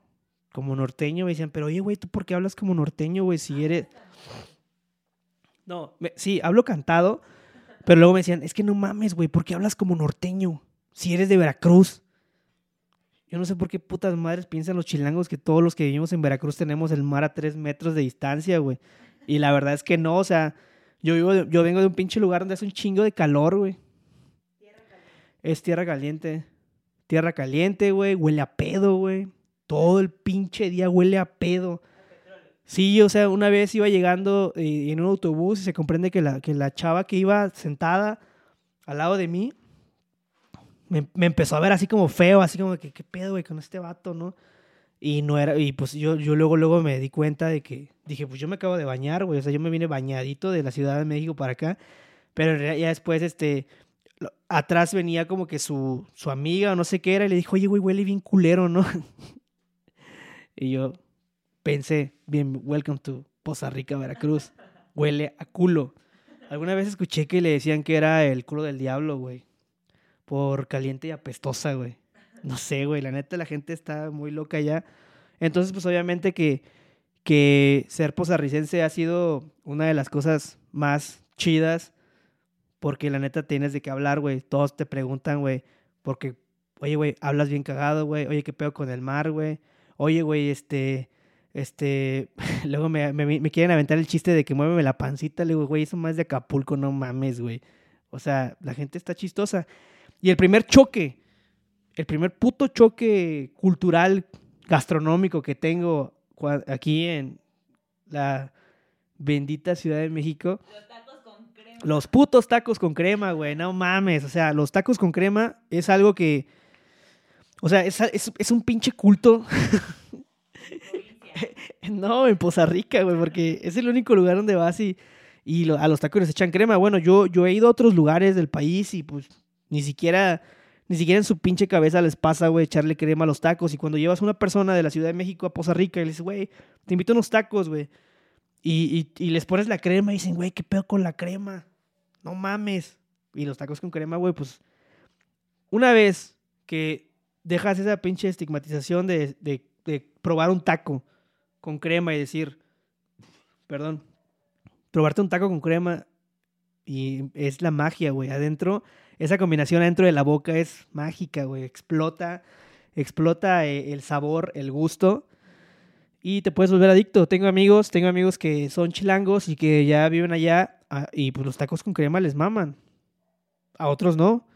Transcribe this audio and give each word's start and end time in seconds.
Como 0.57 0.75
norteño. 0.75 1.27
Me 1.27 1.33
decían, 1.33 1.51
pero 1.51 1.67
oye, 1.67 1.81
güey, 1.81 1.99
¿tú 1.99 2.09
por 2.09 2.25
qué 2.25 2.35
hablas 2.35 2.55
como 2.55 2.73
norteño, 2.73 3.25
güey? 3.25 3.37
Si 3.37 3.63
eres... 3.63 3.89
No, 5.67 5.93
sí, 6.15 6.41
hablo 6.43 6.65
cantado. 6.65 7.21
Pero 7.85 7.99
luego 7.99 8.15
me 8.15 8.21
decían, 8.21 8.43
es 8.43 8.55
que 8.55 8.63
no 8.63 8.75
mames, 8.75 9.13
güey, 9.13 9.29
¿por 9.29 9.45
qué 9.45 9.55
hablas 9.55 9.77
como 9.77 9.95
norteño? 9.95 10.63
Si 10.93 11.13
eres 11.13 11.29
de 11.29 11.37
Veracruz. 11.37 12.03
Yo 13.29 13.37
no 13.37 13.45
sé 13.45 13.55
por 13.55 13.69
qué 13.69 13.79
putas 13.79 14.17
madres 14.17 14.47
piensan 14.47 14.77
los 14.77 14.87
chilangos 14.87 15.29
que 15.29 15.37
todos 15.37 15.63
los 15.63 15.75
que 15.75 15.85
vivimos 15.85 16.15
en 16.15 16.23
Veracruz 16.23 16.57
tenemos 16.57 16.91
el 16.91 17.03
mar 17.03 17.23
a 17.23 17.35
tres 17.35 17.55
metros 17.55 17.95
de 17.95 18.01
distancia, 18.01 18.57
güey. 18.57 18.79
Y 19.27 19.41
la 19.41 19.53
verdad 19.53 19.75
es 19.75 19.83
que 19.83 19.99
no, 19.99 20.17
o 20.17 20.25
sea, 20.25 20.55
yo, 21.03 21.13
vivo 21.17 21.35
yo 21.35 21.63
vengo 21.63 21.81
de 21.81 21.87
un 21.89 21.95
pinche 21.95 22.19
lugar 22.19 22.41
donde 22.41 22.55
hace 22.55 22.65
un 22.65 22.73
chingo 22.73 23.03
de 23.03 23.13
calor, 23.13 23.59
güey. 23.59 23.77
Es 25.43 25.61
tierra 25.61 25.85
caliente. 25.85 26.47
Tierra 27.09 27.35
caliente, 27.35 27.91
güey. 27.91 28.15
Huele 28.15 28.41
a 28.41 28.57
pedo, 28.57 28.97
güey. 28.97 29.29
Todo 29.67 30.01
el 30.01 30.11
pinche 30.11 30.71
día 30.71 30.89
huele 30.89 31.19
a 31.19 31.25
pedo. 31.25 31.83
Sí, 32.65 33.01
o 33.01 33.09
sea, 33.09 33.29
una 33.29 33.49
vez 33.49 33.75
iba 33.75 33.89
llegando 33.89 34.53
eh, 34.57 34.91
en 34.91 35.01
un 35.01 35.07
autobús 35.07 35.61
y 35.61 35.63
se 35.63 35.73
comprende 35.73 36.11
que 36.11 36.21
la, 36.21 36.41
que 36.41 36.53
la 36.55 36.75
chava 36.75 37.07
que 37.07 37.17
iba 37.17 37.51
sentada 37.51 38.19
al 38.87 38.99
lado 38.99 39.17
de 39.17 39.29
mí 39.29 39.53
me, 40.89 41.07
me 41.15 41.27
empezó 41.27 41.57
a 41.57 41.61
ver 41.61 41.73
así 41.73 41.87
como 41.87 42.09
feo, 42.09 42.41
así 42.41 42.59
como 42.59 42.77
que, 42.77 42.93
¿qué 42.93 43.05
pedo, 43.05 43.33
güey, 43.33 43.45
con 43.45 43.59
este 43.59 43.79
vato, 43.79 44.15
no? 44.15 44.35
Y 44.99 45.23
no 45.23 45.39
era, 45.39 45.57
y 45.57 45.73
pues 45.73 45.93
yo, 45.93 46.17
yo 46.17 46.35
luego, 46.37 46.57
luego 46.57 46.83
me 46.83 46.99
di 46.99 47.11
cuenta 47.11 47.49
de 47.49 47.63
que, 47.63 47.91
dije, 48.07 48.27
pues 48.27 48.41
yo 48.41 48.49
me 48.49 48.55
acabo 48.55 48.77
de 48.77 48.85
bañar, 48.85 49.25
güey, 49.25 49.39
o 49.39 49.43
sea, 49.43 49.53
yo 49.53 49.61
me 49.61 49.71
vine 49.71 49.87
bañadito 49.87 50.51
de 50.51 50.63
la 50.63 50.71
Ciudad 50.71 50.99
de 50.99 51.05
México 51.05 51.37
para 51.37 51.53
acá, 51.53 51.79
pero 52.35 52.57
ya 52.59 52.89
después, 52.89 53.23
este, 53.23 53.67
atrás 54.49 54.95
venía 54.95 55.27
como 55.27 55.47
que 55.47 55.59
su, 55.59 56.07
su 56.15 56.31
amiga 56.31 56.73
o 56.73 56.77
no 56.77 56.85
sé 56.85 57.01
qué 57.01 57.15
era 57.15 57.27
y 57.27 57.29
le 57.29 57.37
dijo, 57.37 57.57
oye, 57.57 57.67
güey, 57.67 57.81
huele 57.81 58.05
bien 58.05 58.21
culero, 58.21 58.69
¿no? 58.69 58.85
y 60.57 60.71
yo 60.71 60.95
pensé, 61.63 62.15
bien, 62.27 62.61
welcome 62.65 62.99
to 62.99 63.25
Poza 63.43 63.71
Rica, 63.71 63.97
Veracruz, 63.97 64.53
huele 64.95 65.35
a 65.39 65.45
culo. 65.45 65.95
Alguna 66.49 66.75
vez 66.75 66.89
escuché 66.89 67.27
que 67.27 67.41
le 67.41 67.51
decían 67.51 67.83
que 67.83 67.97
era 67.97 68.25
el 68.25 68.45
culo 68.45 68.63
del 68.63 68.79
diablo, 68.79 69.19
güey, 69.19 69.45
por 70.25 70.67
caliente 70.67 71.09
y 71.09 71.11
apestosa, 71.11 71.75
güey. 71.75 71.97
No 72.43 72.57
sé, 72.57 72.87
güey, 72.87 73.03
la 73.03 73.11
neta 73.11 73.37
la 73.37 73.47
gente 73.47 73.73
está 73.73 74.11
muy 74.11 74.31
loca 74.31 74.61
ya. 74.61 74.85
Entonces, 75.41 75.73
pues 75.73 75.85
obviamente 75.85 76.33
que, 76.33 76.63
que 77.23 77.85
ser 77.89 78.15
posarricense 78.15 78.83
ha 78.83 78.89
sido 78.89 79.45
una 79.65 79.87
de 79.87 79.95
las 79.95 80.09
cosas 80.09 80.59
más 80.73 81.23
chidas 81.37 81.93
porque 82.79 83.11
la 83.11 83.19
neta 83.19 83.43
tienes 83.43 83.73
de 83.73 83.83
qué 83.83 83.91
hablar, 83.91 84.21
güey. 84.21 84.41
Todos 84.41 84.77
te 84.77 84.87
preguntan, 84.87 85.41
güey, 85.41 85.65
porque, 86.03 86.37
oye, 86.81 86.97
güey, 86.97 87.17
hablas 87.21 87.49
bien 87.49 87.63
cagado, 87.63 88.07
güey. 88.07 88.27
Oye, 88.27 88.43
qué 88.43 88.53
pedo 88.53 88.73
con 88.73 88.91
el 88.91 89.01
mar, 89.01 89.31
güey. 89.31 89.59
Oye, 89.97 90.23
güey, 90.23 90.51
este, 90.51 91.09
este, 91.55 92.29
luego 92.65 92.89
me, 92.89 93.13
me, 93.13 93.41
me 93.41 93.51
quieren 93.51 93.71
aventar 93.71 93.99
el 93.99 94.07
chiste 94.07 94.33
de 94.33 94.45
que 94.45 94.55
muéveme 94.55 94.83
la 94.83 94.99
pancita. 94.99 95.45
Le 95.45 95.55
digo, 95.55 95.67
güey, 95.67 95.85
eso 95.85 95.97
más 95.97 96.17
de 96.17 96.23
Acapulco, 96.23 96.77
no 96.77 96.93
mames, 96.93 97.41
güey. 97.41 97.63
O 98.11 98.19
sea, 98.19 98.57
la 98.61 98.75
gente 98.75 98.99
está 98.99 99.15
chistosa. 99.15 99.67
Y 100.21 100.31
el 100.31 100.37
primer 100.37 100.65
choque, 100.65 101.19
el 101.95 102.07
primer 102.07 102.35
puto 102.35 102.69
choque 102.69 103.51
cultural, 103.55 104.27
gastronómico 104.69 105.43
que 105.43 105.55
tengo 105.55 106.15
aquí 106.67 107.07
en 107.07 107.39
la 108.09 108.53
bendita 109.19 109.75
Ciudad 109.75 109.99
de 109.99 110.11
México, 110.11 110.61
Los 110.71 110.89
tacos 110.89 111.15
con 111.25 111.47
crema. 111.55 111.79
los 111.85 112.07
putos 112.07 112.49
tacos 112.49 112.79
con 112.79 112.95
crema, 112.95 113.33
güey, 113.33 113.57
no 113.57 113.73
mames. 113.73 114.25
O 114.25 114.29
sea, 114.29 114.53
los 114.53 114.73
tacos 114.73 114.99
con 114.99 115.13
crema 115.13 115.59
es 115.71 115.89
algo 115.89 116.15
que. 116.15 116.47
O 117.63 117.69
sea, 117.69 117.85
es, 117.85 118.01
es, 118.01 118.33
es 118.39 118.51
un 118.51 118.63
pinche 118.63 118.93
culto. 118.93 119.45
No, 121.91 122.27
en 122.27 122.37
Poza 122.37 122.67
Rica, 122.67 123.03
güey, 123.03 123.17
porque 123.17 123.61
es 123.63 123.77
el 123.77 123.89
único 123.89 124.15
lugar 124.17 124.37
donde 124.37 124.55
vas 124.57 124.81
y, 124.81 124.97
y 125.45 125.67
lo- 125.67 125.79
a 125.79 125.87
los 125.87 126.01
tacos 126.01 126.21
les 126.21 126.31
echan 126.31 126.51
crema. 126.51 126.77
Bueno, 126.77 126.99
yo, 126.99 127.27
yo 127.27 127.47
he 127.47 127.53
ido 127.53 127.69
a 127.69 127.71
otros 127.71 127.95
lugares 127.95 128.35
del 128.35 128.49
país 128.49 128.95
y 128.95 129.03
pues 129.03 129.29
ni 129.69 129.83
siquiera, 129.83 130.43
ni 130.89 130.97
siquiera 130.97 131.19
en 131.19 131.25
su 131.25 131.39
pinche 131.39 131.69
cabeza 131.69 132.01
les 132.03 132.17
pasa, 132.17 132.49
güey, 132.49 132.65
echarle 132.65 132.97
crema 132.97 133.25
a 133.25 133.27
los 133.27 133.41
tacos. 133.41 133.73
Y 133.75 133.77
cuando 133.77 133.99
llevas 133.99 134.21
a 134.21 134.25
una 134.25 134.35
persona 134.39 134.75
de 134.75 134.83
la 134.83 134.91
Ciudad 134.91 135.09
de 135.09 135.13
México 135.13 135.47
a 135.47 135.53
Poza 135.55 135.75
Rica 135.75 136.01
y 136.01 136.05
le 136.05 136.11
dices, 136.11 136.23
güey, 136.23 136.49
te 136.87 136.95
invito 136.95 137.13
a 137.13 137.15
unos 137.15 137.31
tacos, 137.31 137.69
güey. 137.69 137.89
Y, 138.63 139.13
y, 139.19 139.25
y 139.25 139.31
les 139.31 139.45
pones 139.45 139.69
la 139.69 139.79
crema 139.79 140.13
y 140.13 140.17
dicen, 140.17 140.35
güey, 140.35 140.51
¿qué 140.51 140.63
pedo 140.65 140.87
con 140.87 141.03
la 141.03 141.13
crema? 141.13 141.67
No 142.23 142.35
mames. 142.35 142.97
Y 143.35 143.45
los 143.45 143.59
tacos 143.59 143.81
con 143.81 143.91
crema, 143.91 144.17
güey, 144.17 144.33
pues 144.33 144.59
una 145.71 145.93
vez 145.93 146.35
que 146.65 147.06
dejas 147.47 147.79
esa 147.79 147.97
pinche 147.99 148.29
estigmatización 148.29 149.07
de, 149.07 149.37
de- 149.41 149.65
probar 150.21 150.51
un 150.51 150.61
taco 150.61 151.05
con 151.61 151.79
crema 151.79 152.13
y 152.13 152.19
decir, 152.19 152.59
perdón, 153.69 154.03
probarte 154.91 155.21
un 155.21 155.29
taco 155.29 155.49
con 155.49 155.61
crema 155.61 156.07
y 156.85 157.31
es 157.35 157.63
la 157.63 157.71
magia, 157.71 158.11
güey. 158.11 158.31
Adentro, 158.31 158.83
esa 159.21 159.39
combinación 159.39 159.83
adentro 159.83 160.05
de 160.05 160.11
la 160.11 160.23
boca 160.23 160.59
es 160.59 160.89
mágica, 160.91 161.45
güey. 161.45 161.63
Explota, 161.63 162.43
explota 162.97 163.65
eh, 163.65 163.93
el 163.93 164.03
sabor, 164.03 164.51
el 164.57 164.73
gusto 164.73 165.29
y 166.21 166.43
te 166.43 166.51
puedes 166.51 166.73
volver 166.73 166.91
adicto. 166.91 167.29
Tengo 167.29 167.47
amigos, 167.47 167.93
tengo 167.93 168.09
amigos 168.09 168.39
que 168.39 168.69
son 168.71 168.91
chilangos 168.91 169.49
y 169.49 169.55
que 169.55 169.87
ya 169.87 170.09
viven 170.09 170.33
allá 170.33 170.81
ah, 170.91 171.07
y 171.13 171.31
pues 171.31 171.47
los 171.47 171.57
tacos 171.57 171.85
con 171.85 171.95
crema 171.95 172.19
les 172.19 172.35
maman. 172.35 172.75
A 173.79 173.87
otros 173.87 174.17
no. 174.17 174.49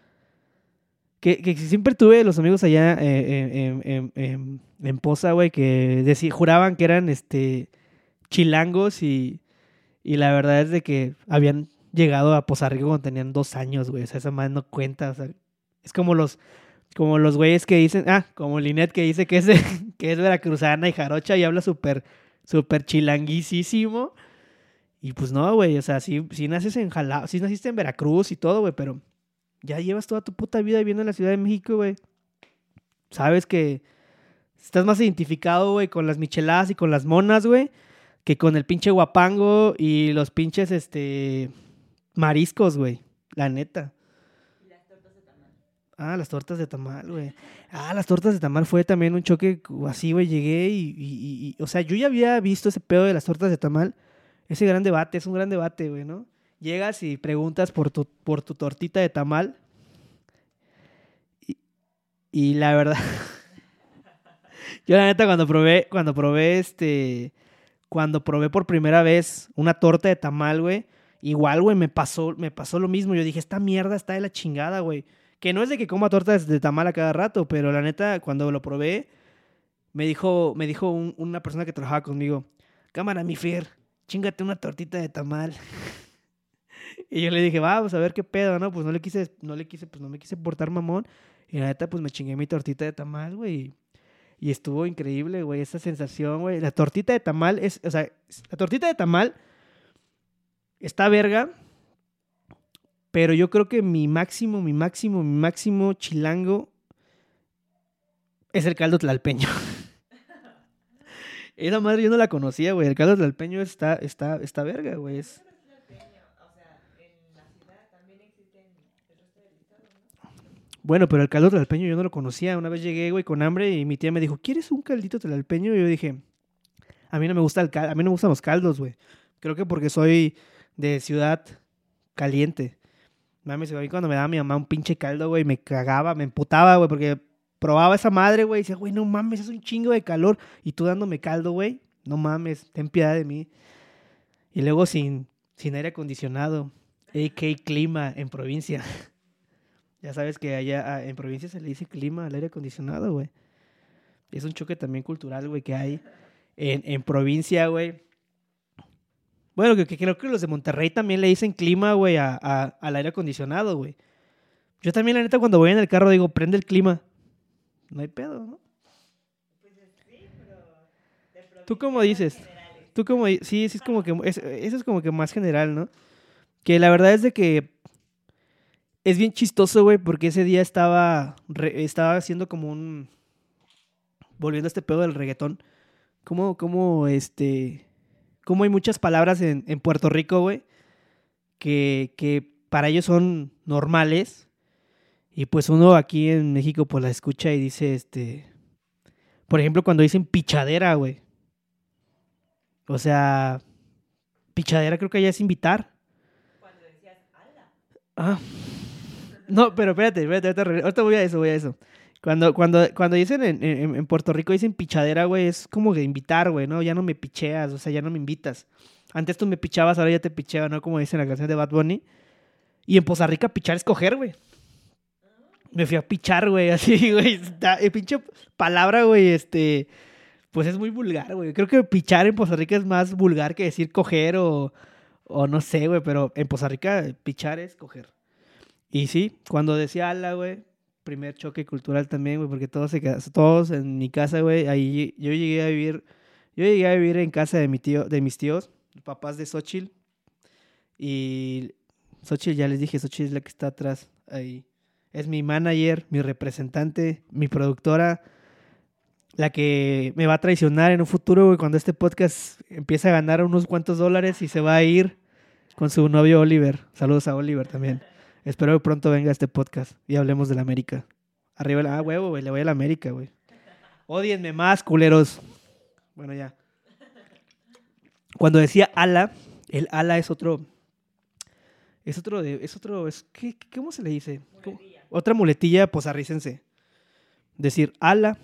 Que, 1.21 1.43
que 1.43 1.55
siempre 1.57 1.95
tuve 1.95 2.25
los 2.25 2.39
amigos 2.39 2.65
allá 2.65 2.95
eh, 3.01 3.51
en, 3.53 3.83
en, 3.85 4.13
en, 4.15 4.61
en 4.83 4.99
Poza, 4.99 5.33
güey, 5.33 5.51
que 5.51 6.03
deci- 6.05 6.31
juraban 6.31 6.77
que 6.77 6.85
eran 6.85 7.11
este 7.11 7.69
chilangos 8.31 9.03
y, 9.03 9.41
y 10.03 10.17
la 10.17 10.33
verdad 10.33 10.63
es 10.63 10.71
de 10.71 10.83
que 10.83 11.15
habían 11.29 11.69
llegado 11.93 12.35
a 12.35 12.47
Poza 12.47 12.69
Rica 12.71 12.85
cuando 12.85 13.03
tenían 13.03 13.33
dos 13.35 13.55
años, 13.57 13.91
güey. 13.91 14.05
O 14.05 14.07
sea, 14.07 14.19
esa 14.19 14.31
madre 14.31 14.51
no 14.55 14.63
cuenta. 14.63 15.11
O 15.11 15.15
sea, 15.15 15.29
es 15.83 15.93
como 15.93 16.15
los, 16.15 16.39
como 16.97 17.19
los 17.19 17.37
güeyes 17.37 17.67
que 17.67 17.77
dicen, 17.77 18.05
ah, 18.09 18.25
como 18.35 18.59
Linet 18.61 18.93
que 18.93 19.03
dice 19.03 19.27
que 19.27 19.37
es, 19.39 19.47
que 19.99 20.13
es 20.13 20.19
veracruzana 20.19 20.89
y 20.89 20.93
jarocha 20.93 21.37
y 21.37 21.45
habla 21.45 21.61
súper, 21.61 22.03
súper 22.45 22.85
chilanguisísimo. 22.87 24.15
Y 25.03 25.13
pues 25.15 25.33
no, 25.33 25.55
güey, 25.55 25.77
o 25.79 25.83
sea, 25.83 26.01
sí, 26.01 26.27
sí 26.31 26.49
naces 26.49 26.77
en 26.77 26.91
Jalapa, 26.91 27.27
sí 27.27 27.41
naciste 27.41 27.69
en 27.71 27.77
Veracruz 27.77 28.33
y 28.33 28.37
todo, 28.37 28.61
güey, 28.61 28.73
pero 28.75 29.01
ya 29.63 29.79
llevas 29.81 30.07
toda 30.07 30.21
tu 30.23 30.33
puta 30.33 30.63
vida 30.63 30.79
viviendo 30.79 31.03
en 31.03 31.07
la 31.07 31.13
Ciudad 31.13 31.31
de 31.31 31.37
México, 31.37 31.77
güey. 31.77 31.97
Sabes 33.11 33.47
que 33.47 33.83
estás 34.63 34.85
más 34.85 35.01
identificado, 35.01 35.73
güey, 35.73 35.89
con 35.89 36.07
las 36.07 36.19
micheladas 36.19 36.71
y 36.71 36.75
con 36.75 36.91
las 36.91 37.05
monas, 37.05 37.47
güey, 37.47 37.71
que 38.25 38.37
con 38.39 38.57
el 38.57 38.65
pinche 38.65 38.91
guapango 38.91 39.75
y 39.77 40.13
los 40.13 40.31
pinches, 40.31 40.71
este, 40.71 41.51
mariscos, 42.15 42.77
güey. 42.77 43.01
La 43.35 43.49
neta. 43.49 43.93
Las 44.69 44.87
tortas 44.87 45.15
de 45.15 45.21
tamal. 45.23 45.51
Ah, 45.99 46.17
las 46.17 46.29
tortas 46.29 46.59
de 46.59 46.67
tamal, 46.67 47.11
güey. 47.11 47.33
Ah, 47.73 47.95
las 47.95 48.07
tortas 48.07 48.35
de 48.35 48.41
tamal 48.41 48.67
fue 48.67 48.85
también 48.85 49.15
un 49.15 49.23
choque 49.23 49.61
así, 49.89 50.13
güey. 50.13 50.27
Llegué 50.27 50.69
y- 50.69 50.95
y- 50.97 51.57
y- 51.59 51.63
O 51.63 51.67
sea, 51.67 51.81
yo 51.81 51.97
ya 51.97 52.07
había 52.07 52.39
visto 52.41 52.69
ese 52.69 52.81
pedo 52.81 53.05
de 53.05 53.15
las 53.15 53.25
tortas 53.25 53.51
de 53.51 53.59
tamal. 53.59 53.95
Ese 54.49 54.67
gran 54.67 54.83
debate, 54.83 55.19
es 55.19 55.27
un 55.27 55.35
gran 55.35 55.49
debate, 55.49 55.89
güey, 55.89 56.05
¿no? 56.05 56.27
Llegas 56.61 57.03
y 57.03 57.17
preguntas 57.17 57.73
por 57.73 57.91
tu, 57.91 58.05
por 58.05 58.43
tu 58.43 58.55
tortita 58.55 59.01
de 59.01 59.09
tamal. 59.09 59.57
Y, 62.33 62.55
la 62.55 62.75
verdad. 62.77 62.97
yo 64.87 64.97
la 64.97 65.07
neta 65.07 65.25
cuando 65.27 65.47
probé, 65.47 65.89
cuando 65.91 66.15
probé 66.15 66.59
este. 66.59 67.33
Cuando 67.89 68.23
probé 68.23 68.51
por 68.51 68.67
primera 68.67 69.03
vez 69.03 69.49
una 69.57 69.75
torta 69.75 70.09
de 70.09 70.17
tamal, 70.17 70.61
güey. 70.61 70.87
Igual, 71.23 71.61
güey, 71.61 71.77
me 71.77 71.89
pasó, 71.89 72.35
me 72.37 72.51
pasó 72.51 72.79
lo 72.79 72.87
mismo. 72.89 73.15
Yo 73.15 73.25
dije, 73.25 73.39
esta 73.39 73.59
mierda 73.59 73.97
está 73.97 74.13
de 74.13 74.21
la 74.21 74.31
chingada, 74.31 74.81
güey. 74.81 75.05
Que 75.41 75.53
no 75.53 75.63
es 75.63 75.71
de 75.71 75.79
que 75.79 75.87
coma 75.87 76.09
tortas 76.09 76.47
de 76.47 76.61
tamal 76.61 76.87
a 76.87 76.93
cada 76.93 77.13
rato, 77.13 77.49
pero 77.49 77.73
la 77.73 77.83
neta, 77.83 78.21
cuando 78.21 78.53
lo 78.53 78.63
probé, 78.63 79.09
me 79.93 80.07
dijo, 80.07 80.53
me 80.55 80.67
dijo 80.67 80.91
un- 80.91 81.15
una 81.17 81.43
persona 81.43 81.65
que 81.65 81.73
trabajaba 81.73 82.03
conmigo, 82.03 82.45
cámara, 82.93 83.25
mi 83.25 83.37
Fer, 83.37 83.69
chingate 84.07 84.45
una 84.45 84.57
tortita 84.57 84.99
de 84.99 85.09
tamal. 85.09 85.55
y 87.11 87.23
yo 87.23 87.31
le 87.31 87.43
dije, 87.43 87.61
vamos 87.61 87.93
a 87.93 87.99
ver 87.99 88.15
qué 88.15 88.25
pedo, 88.25 88.59
¿no? 88.59 88.73
Pues 88.73 88.87
no 88.87 88.93
le 88.93 89.01
quise, 89.01 89.31
no 89.43 89.57
le 89.57 89.67
quise, 89.67 89.87
pues 89.87 90.01
no 90.01 90.09
me 90.09 90.19
quise 90.19 90.37
portar 90.37 90.71
mamón. 90.71 91.07
Y 91.49 91.59
la 91.59 91.67
neta, 91.67 91.91
pues 91.91 92.03
me 92.03 92.11
chingué 92.11 92.37
mi 92.37 92.47
tortita 92.47 92.85
de 92.85 92.93
tamal, 92.93 93.37
güey. 93.37 93.75
Y 94.39 94.51
estuvo 94.51 94.87
increíble, 94.87 95.43
güey, 95.43 95.61
esa 95.61 95.79
sensación, 95.79 96.41
güey. 96.41 96.61
La 96.61 96.71
tortita 96.71 97.13
de 97.13 97.21
tamal 97.21 97.59
es, 97.59 97.81
o 97.85 97.91
sea, 97.91 98.11
la 98.51 98.57
tortita 98.57 98.87
de 98.87 98.95
tamal 98.95 99.35
está 100.79 101.09
verga, 101.09 101.51
pero 103.11 103.35
yo 103.35 103.51
creo 103.51 103.69
que 103.69 103.83
mi 103.83 104.09
máximo, 104.09 104.63
mi 104.63 104.73
máximo, 104.73 105.23
mi 105.23 105.39
máximo 105.39 105.93
chilango 105.93 106.71
es 108.53 108.67
el 108.67 108.75
caldo 108.75 108.99
tlalpeño. 108.99 109.49
Esa 111.57 111.81
madre 111.81 112.03
yo 112.03 112.11
no 112.11 112.17
la 112.17 112.29
conocía, 112.29 112.73
güey. 112.73 112.89
El 112.89 112.95
caldo 112.95 113.17
tlalpeño 113.17 113.61
está, 113.61 113.95
está, 113.95 114.37
está 114.37 114.63
verga, 114.63 114.95
güey. 114.97 115.19
Es... 115.19 115.39
O 115.39 115.43
sea, 116.55 116.81
en 116.99 117.35
la 117.35 117.45
ciudad 117.47 117.89
también 117.91 118.21
existen 118.23 118.65
el 119.11 119.19
resto 119.19 119.43
del 119.43 119.57
estado, 119.61 119.83
¿no? 119.93 120.01
Bueno, 120.83 121.09
pero 121.09 121.23
el 121.23 121.29
caldo 121.29 121.51
tlalpeño 121.51 121.87
yo 121.87 121.97
no 121.97 122.03
lo 122.03 122.11
conocía. 122.11 122.57
Una 122.57 122.69
vez 122.69 122.83
llegué, 122.83 123.11
güey, 123.11 123.23
con 123.25 123.43
hambre 123.43 123.71
y 123.71 123.85
mi 123.85 123.97
tía 123.97 124.13
me 124.13 124.21
dijo, 124.21 124.39
¿quieres 124.43 124.71
un 124.73 124.83
caldito 124.83 125.19
tlalpeño? 125.19 125.75
Y 125.75 125.79
yo 125.79 125.87
dije, 125.87 126.17
a 127.11 127.19
mí 127.19 127.29
no 127.29 127.35
me 127.35 127.41
gusta 127.41 127.61
el 127.61 127.71
cal- 127.71 127.91
a 127.91 127.95
mí 127.95 127.99
no 128.03 128.11
me 128.11 128.15
gustan 128.15 128.31
los 128.31 128.41
caldos, 128.41 128.79
güey. 128.79 128.95
Creo 129.41 129.55
que 129.55 129.67
porque 129.67 129.91
soy 129.91 130.37
de 130.77 131.01
ciudad 131.01 131.45
caliente. 132.15 132.79
Mames, 133.45 133.73
a 133.73 133.81
mí 133.81 133.89
cuando 133.89 134.09
me 134.09 134.15
daba 134.15 134.29
mi 134.29 134.37
mamá 134.39 134.57
un 134.57 134.67
pinche 134.67 134.97
caldo, 134.97 135.29
güey, 135.29 135.45
me 135.45 135.59
cagaba, 135.59 136.15
me 136.15 136.25
emputaba, 136.25 136.77
güey, 136.77 136.89
porque 136.89 137.19
probaba 137.59 137.95
esa 137.95 138.11
madre, 138.11 138.45
güey, 138.45 138.61
y 138.61 138.63
decía, 138.63 138.77
güey, 138.77 138.93
no 138.93 139.05
mames, 139.05 139.41
es 139.41 139.49
un 139.49 139.61
chingo 139.61 139.91
de 139.93 140.03
calor. 140.03 140.39
Y 140.63 140.73
tú 140.73 140.85
dándome 140.85 141.21
caldo, 141.21 141.53
güey, 141.53 141.81
no 142.05 142.17
mames, 142.17 142.71
ten 142.73 142.89
piedad 142.89 143.15
de 143.15 143.25
mí. 143.25 143.49
Y 144.53 144.63
luego 144.63 144.87
sin, 144.87 145.27
sin 145.57 145.75
aire 145.75 145.89
acondicionado, 145.89 146.71
AK 147.15 147.63
clima 147.65 148.13
en 148.17 148.29
provincia. 148.31 148.83
ya 150.03 150.15
sabes 150.15 150.39
que 150.39 150.55
allá 150.55 150.95
ah, 150.97 151.05
en 151.05 151.15
provincia 151.17 151.49
se 151.49 151.61
le 151.61 151.69
dice 151.69 151.87
clima 151.87 152.27
al 152.27 152.35
aire 152.35 152.47
acondicionado, 152.49 153.13
güey. 153.13 153.31
Es 154.33 154.45
un 154.45 154.53
choque 154.53 154.77
también 154.77 155.03
cultural, 155.03 155.49
güey, 155.49 155.63
que 155.63 155.75
hay 155.75 156.01
en, 156.57 156.83
en 156.85 157.03
provincia, 157.03 157.67
güey. 157.67 158.03
Bueno, 159.55 159.77
que, 159.77 159.87
creo 159.99 160.17
que 160.17 160.29
los 160.29 160.41
de 160.41 160.47
Monterrey 160.47 160.91
también 160.91 161.21
le 161.21 161.27
dicen 161.27 161.53
clima, 161.53 161.93
güey, 161.95 162.17
a- 162.17 162.37
al 162.37 162.97
aire 162.97 163.09
acondicionado, 163.11 163.77
güey. 163.77 163.97
Yo 164.83 164.93
también, 164.93 165.17
la 165.17 165.23
neta, 165.23 165.39
cuando 165.39 165.59
voy 165.59 165.71
en 165.73 165.79
el 165.79 165.89
carro 165.89 166.09
digo, 166.09 166.29
prende 166.29 166.57
el 166.57 166.65
clima. 166.65 167.03
No 167.91 168.01
hay 168.01 168.09
pedo, 168.09 168.39
¿no? 168.47 168.61
Pues 169.61 169.75
sí, 170.09 170.27
pero 170.39 171.65
¿Tú 171.67 171.77
cómo 171.79 172.01
dices? 172.01 172.39
Tú 172.95 173.05
como, 173.05 173.27
di- 173.27 173.41
sí, 173.43 173.69
sí 173.69 173.77
es 173.79 173.83
como 173.83 174.03
que, 174.03 174.17
es- 174.25 174.39
eso 174.39 174.77
es 174.77 174.85
como 174.85 175.03
que 175.03 175.11
más 175.11 175.33
general, 175.33 175.75
¿no? 175.75 175.89
Que 176.65 176.79
la 176.79 176.89
verdad 176.91 177.13
es 177.13 177.23
de 177.23 177.33
que 177.33 177.71
es 179.05 179.19
bien 179.19 179.33
chistoso, 179.33 179.83
güey, 179.83 179.99
porque 179.99 180.29
ese 180.29 180.45
día 180.45 180.61
estaba, 180.63 181.37
re- 181.49 181.85
estaba 181.85 182.17
haciendo 182.17 182.49
como 182.49 182.71
un, 182.71 183.09
volviendo 184.39 184.67
a 184.67 184.69
este 184.69 184.83
pedo 184.83 185.01
del 185.01 185.15
reggaetón, 185.15 185.63
como, 186.25 186.57
como, 186.57 187.07
este, 187.09 187.89
como 188.45 188.65
hay 188.65 188.71
muchas 188.71 188.99
palabras 188.99 189.41
en, 189.41 189.65
en 189.67 189.81
Puerto 189.81 190.09
Rico, 190.09 190.41
güey, 190.41 190.65
que, 191.59 192.13
que 192.17 192.53
para 192.69 192.89
ellos 192.89 193.05
son 193.07 193.53
normales, 193.65 194.49
y 195.33 195.47
pues 195.47 195.69
uno 195.69 195.95
aquí 195.95 196.29
en 196.31 196.53
México 196.53 196.85
pues 196.87 197.03
la 197.03 197.11
escucha 197.11 197.53
y 197.53 197.61
dice, 197.61 197.95
este, 197.95 198.47
por 199.49 199.61
ejemplo, 199.61 199.83
cuando 199.83 200.03
dicen 200.03 200.25
pichadera, 200.25 200.95
güey. 200.95 201.21
O 202.89 202.99
sea, 202.99 203.61
pichadera 204.53 204.99
creo 204.99 205.09
que 205.09 205.19
allá 205.19 205.29
es 205.29 205.41
invitar. 205.41 205.93
Cuando 206.59 206.81
decías, 206.83 207.19
ala, 207.33 207.71
Ah. 208.17 208.39
No, 209.51 209.75
pero 209.75 209.93
espérate, 209.93 210.23
espérate, 210.23 210.49
ahorita, 210.49 210.85
ahorita 210.85 211.03
voy 211.03 211.15
a 211.15 211.23
eso, 211.23 211.39
voy 211.39 211.49
a 211.51 211.55
eso. 211.55 211.77
Cuando, 212.23 212.53
cuando, 212.53 212.87
cuando 212.95 213.17
dicen 213.17 213.43
en, 213.43 214.07
Puerto 214.07 214.33
Rico, 214.35 214.53
dicen 214.53 214.75
pichadera, 214.75 215.25
güey, 215.25 215.47
es 215.47 215.67
como 215.69 215.95
de 215.95 216.03
invitar, 216.03 216.51
güey, 216.51 216.67
¿no? 216.67 216.83
Ya 216.83 216.95
no 216.95 217.03
me 217.03 217.15
picheas, 217.15 217.73
o 217.73 217.79
sea, 217.79 217.91
ya 217.93 218.03
no 218.03 218.11
me 218.11 218.19
invitas. 218.19 218.67
Antes 219.15 219.39
tú 219.39 219.47
me 219.47 219.57
pichabas, 219.57 219.99
ahora 219.99 220.11
ya 220.11 220.19
te 220.19 220.31
picheo, 220.31 220.69
¿no? 220.69 220.83
Como 220.83 220.99
dice 220.99 221.17
en 221.17 221.23
la 221.23 221.27
canción 221.27 221.49
de 221.49 221.55
Bad 221.55 221.71
Bunny. 221.71 222.03
Y 222.87 222.99
en 222.99 223.05
Poza 223.05 223.27
Rica, 223.27 223.49
pichar 223.49 223.77
es 223.77 223.85
coger, 223.85 224.17
güey. 224.17 224.33
Me 225.73 225.87
fui 225.87 225.97
a 225.97 226.07
pichar, 226.07 226.51
güey, 226.51 226.71
así, 226.77 227.13
güey. 227.13 227.35
está- 227.35 227.81
eh, 227.81 227.91
pinche 227.91 228.19
palabra, 228.57 229.05
güey, 229.05 229.29
este. 229.29 229.89
Pues 230.51 230.67
es 230.67 230.77
muy 230.79 230.91
vulgar, 230.91 231.35
güey. 231.35 231.53
Creo 231.55 231.69
que 231.69 231.85
pichar 231.85 232.27
en 232.27 232.35
Poza 232.35 232.57
Rica 232.57 232.77
es 232.77 232.85
más 232.85 233.15
vulgar 233.15 233.55
que 233.55 233.65
decir 233.65 233.93
coger 233.93 234.37
o, 234.37 234.73
o 235.25 235.47
no 235.47 235.61
sé, 235.61 235.87
güey, 235.87 236.03
pero 236.03 236.33
en 236.35 236.49
Poza 236.49 236.69
Rica 236.69 237.07
pichar 237.23 237.59
es 237.61 237.77
coger. 237.77 238.09
Y 238.91 239.07
sí, 239.07 239.39
cuando 239.49 239.77
decía 239.77 240.11
ala, 240.11 240.35
güey, 240.35 240.65
primer 241.05 241.35
choque 241.35 241.65
cultural 241.65 242.09
también, 242.09 242.39
güey, 242.39 242.49
porque 242.49 242.69
todos, 242.69 242.91
se 242.91 243.01
todos 243.33 243.71
en 243.71 243.99
mi 243.99 244.11
casa, 244.11 244.41
güey, 244.41 244.67
ahí 244.67 245.15
yo 245.17 245.33
llegué 245.33 245.63
a 245.63 245.69
vivir, 245.69 246.05
yo 246.57 246.65
llegué 246.65 246.87
a 246.87 246.95
vivir 246.95 247.17
en 247.19 247.31
casa 247.31 247.59
de 247.59 247.69
mi 247.69 247.79
tío, 247.79 248.05
de 248.05 248.21
mis 248.21 248.37
tíos, 248.37 248.71
papás 249.05 249.37
de 249.37 249.47
Xochitl, 249.47 249.91
y 250.99 251.73
Xochitl, 252.23 252.57
ya 252.57 252.69
les 252.69 252.81
dije, 252.81 252.99
Xochitl 252.99 253.29
es 253.29 253.33
la 253.33 253.41
que 253.41 253.49
está 253.49 253.69
atrás, 253.69 254.11
ahí. 254.29 254.65
Es 255.13 255.27
mi 255.27 255.43
manager, 255.43 256.07
mi 256.11 256.23
representante, 256.23 257.23
mi 257.31 257.49
productora, 257.49 258.23
la 259.35 259.51
que 259.51 260.13
me 260.17 260.27
va 260.27 260.35
a 260.35 260.41
traicionar 260.41 260.93
en 260.93 261.01
un 261.01 261.07
futuro, 261.07 261.47
güey, 261.47 261.59
cuando 261.59 261.77
este 261.79 261.95
podcast 261.95 262.61
empiece 262.69 263.09
a 263.09 263.13
ganar 263.13 263.43
unos 263.43 263.67
cuantos 263.67 263.99
dólares 263.99 264.43
y 264.43 264.49
se 264.49 264.61
va 264.61 264.77
a 264.77 264.83
ir 264.83 265.19
con 265.75 265.91
su 265.91 266.09
novio 266.09 266.41
Oliver. 266.41 266.81
Saludos 266.93 267.27
a 267.27 267.35
Oliver 267.35 267.67
también. 267.67 268.03
Espero 268.45 268.73
que 268.79 268.81
pronto 268.83 269.11
venga 269.11 269.31
este 269.31 269.49
podcast 269.49 269.93
y 270.07 270.17
hablemos 270.17 270.49
de 270.49 270.55
la 270.55 270.63
América. 270.63 271.05
Arriba, 271.57 271.83
la- 271.83 271.99
ah, 271.99 272.03
huevo, 272.03 272.31
güey, 272.31 272.43
le 272.43 272.51
voy 272.51 272.61
a 272.61 272.65
la 272.65 272.71
América, 272.73 273.11
güey. 273.11 273.31
Odienme 274.07 274.53
más, 274.53 274.83
culeros. 274.83 275.41
Bueno, 276.15 276.33
ya. 276.35 276.55
Cuando 278.39 278.59
decía 278.59 278.91
ala, 278.95 279.33
el 279.69 279.87
ala 279.91 280.19
es 280.19 280.31
otro. 280.31 280.61
Es 282.05 282.17
otro 282.19 282.43
de. 282.43 282.59
Es 282.65 282.75
otro. 282.77 283.07
Es, 283.07 283.25
¿qué, 283.33 283.57
¿Cómo 283.75 283.93
se 283.93 284.03
le 284.03 284.11
dice? 284.11 284.41
Muletilla. 284.65 285.05
Otra 285.11 285.35
muletilla 285.35 285.87
posarricense. 285.91 286.63
Decir 287.59 287.93
ala. 288.01 288.39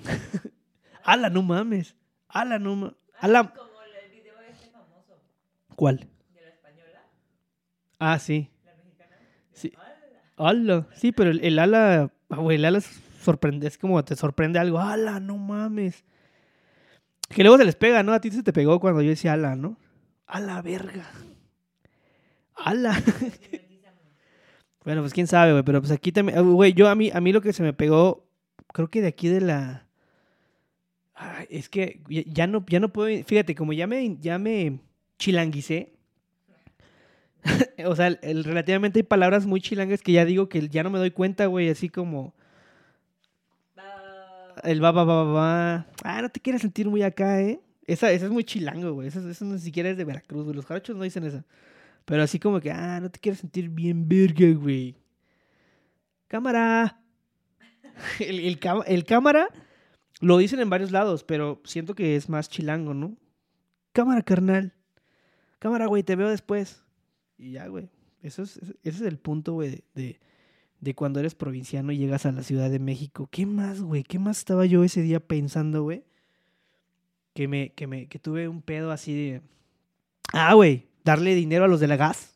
ala, 1.04 1.30
no 1.30 1.42
mames. 1.42 1.96
Ala, 2.28 2.58
no 2.58 2.76
mames. 2.76 2.94
Ala. 3.18 3.52
Como 3.54 3.70
el 4.04 4.10
video 4.10 4.34
este 4.50 4.68
famoso 4.70 5.18
¿Cuál? 5.74 6.06
de 6.34 6.40
la 6.42 6.48
española, 6.48 7.02
Ah, 7.98 8.18
sí. 8.18 8.50
Sí. 9.56 9.72
Sí, 10.94 11.12
pero 11.12 11.30
el, 11.30 11.58
ala. 11.58 12.12
güey, 12.28 12.56
el 12.56 12.64
ala 12.66 12.80
sorprende, 12.80 13.66
es 13.66 13.78
como 13.78 14.04
te 14.04 14.14
sorprende 14.16 14.58
algo. 14.58 14.78
Ala, 14.78 15.18
no 15.18 15.36
mames. 15.38 16.04
Que 17.30 17.42
luego 17.42 17.58
se 17.58 17.64
les 17.64 17.74
pega, 17.74 18.02
¿no? 18.02 18.12
A 18.12 18.20
ti 18.20 18.30
se 18.30 18.42
te 18.42 18.52
pegó 18.52 18.78
cuando 18.78 19.02
yo 19.02 19.10
decía 19.10 19.32
ala, 19.32 19.56
¿no? 19.56 19.76
Ala, 20.26 20.62
verga. 20.62 21.10
Ala. 22.54 23.02
Bueno, 24.84 25.00
pues 25.00 25.12
quién 25.12 25.26
sabe, 25.26 25.50
güey, 25.50 25.64
pero 25.64 25.80
pues 25.80 25.90
aquí 25.90 26.12
también, 26.12 26.38
ah, 26.38 26.42
güey, 26.42 26.72
yo 26.72 26.88
a 26.88 26.94
mí, 26.94 27.10
a 27.12 27.20
mí 27.20 27.32
lo 27.32 27.40
que 27.40 27.52
se 27.52 27.64
me 27.64 27.72
pegó, 27.72 28.24
creo 28.72 28.88
que 28.88 29.02
de 29.02 29.08
aquí 29.08 29.26
de 29.26 29.40
la... 29.40 29.88
Es 31.50 31.68
que 31.68 32.02
ya- 32.08 32.22
ya 32.24 32.46
no, 32.46 32.64
ya 32.68 32.78
no 32.78 32.92
puedo, 32.92 33.24
fíjate, 33.24 33.56
como 33.56 33.72
ya 33.72 33.88
me, 33.88 34.16
ya 34.18 34.38
me 34.38 34.78
chilanguicé, 35.18 35.95
o 37.86 37.94
sea, 37.96 38.08
el- 38.08 38.18
el- 38.22 38.44
relativamente 38.44 38.98
hay 38.98 39.02
palabras 39.04 39.46
muy 39.46 39.60
chilangas 39.60 40.02
que 40.02 40.12
ya 40.12 40.24
digo 40.24 40.48
que 40.48 40.68
ya 40.68 40.82
no 40.82 40.90
me 40.90 40.98
doy 40.98 41.10
cuenta, 41.10 41.46
güey, 41.46 41.68
así 41.68 41.88
como 41.88 42.34
el 44.62 44.82
va, 44.82 44.90
va, 44.90 45.04
va, 45.04 45.24
va. 45.24 45.86
Ah, 46.02 46.22
no 46.22 46.30
te 46.30 46.40
quieres 46.40 46.62
sentir 46.62 46.88
muy 46.88 47.02
acá, 47.02 47.40
¿eh? 47.40 47.60
Esa, 47.86 48.10
esa 48.10 48.26
es 48.26 48.32
muy 48.32 48.42
chilango, 48.44 48.92
güey, 48.94 49.08
eso, 49.08 49.28
eso 49.28 49.44
ni 49.44 49.58
siquiera 49.58 49.88
es 49.90 49.96
de 49.96 50.04
Veracruz, 50.04 50.44
güey, 50.44 50.56
los 50.56 50.66
jarochos 50.66 50.96
no 50.96 51.04
dicen 51.04 51.24
eso. 51.24 51.44
Pero 52.04 52.22
así 52.22 52.38
como 52.38 52.60
que, 52.60 52.70
ah, 52.70 52.98
no 53.00 53.10
te 53.10 53.20
quieres 53.20 53.40
sentir 53.40 53.68
bien 53.68 54.08
verga, 54.08 54.48
güey. 54.52 54.96
Cámara. 56.28 57.00
El, 58.20 58.40
el 58.40 58.58
el 58.86 59.04
cámara 59.04 59.48
lo 60.20 60.36
dicen 60.36 60.60
en 60.60 60.68
varios 60.68 60.90
lados, 60.90 61.24
pero 61.24 61.62
siento 61.64 61.94
que 61.94 62.14
es 62.16 62.28
más 62.28 62.50
chilango, 62.50 62.92
¿no? 62.92 63.16
Cámara, 63.92 64.20
carnal. 64.22 64.74
Cámara, 65.58 65.86
güey, 65.86 66.02
te 66.02 66.14
veo 66.16 66.28
después. 66.28 66.82
Y 67.38 67.52
ya, 67.52 67.66
güey. 67.68 67.88
Eso 68.22 68.42
es, 68.42 68.56
ese 68.56 68.74
es 68.82 69.00
el 69.02 69.18
punto, 69.18 69.52
güey, 69.52 69.84
de, 69.94 70.18
de, 70.80 70.94
cuando 70.94 71.20
eres 71.20 71.34
provinciano 71.34 71.92
y 71.92 71.98
llegas 71.98 72.26
a 72.26 72.32
la 72.32 72.42
Ciudad 72.42 72.70
de 72.70 72.78
México. 72.78 73.28
¿Qué 73.30 73.46
más, 73.46 73.80
güey? 73.80 74.02
¿Qué 74.02 74.18
más 74.18 74.38
estaba 74.38 74.66
yo 74.66 74.82
ese 74.84 75.02
día 75.02 75.20
pensando, 75.20 75.82
güey? 75.82 76.04
Que 77.34 77.46
me, 77.46 77.70
que 77.70 77.86
me, 77.86 78.08
que 78.08 78.18
tuve 78.18 78.48
un 78.48 78.62
pedo 78.62 78.90
así 78.90 79.14
de. 79.14 79.42
Ah, 80.32 80.54
güey, 80.54 80.88
darle 81.04 81.34
dinero 81.34 81.64
a 81.64 81.68
los 81.68 81.80
de 81.80 81.86
la 81.86 81.96
gas. 81.96 82.34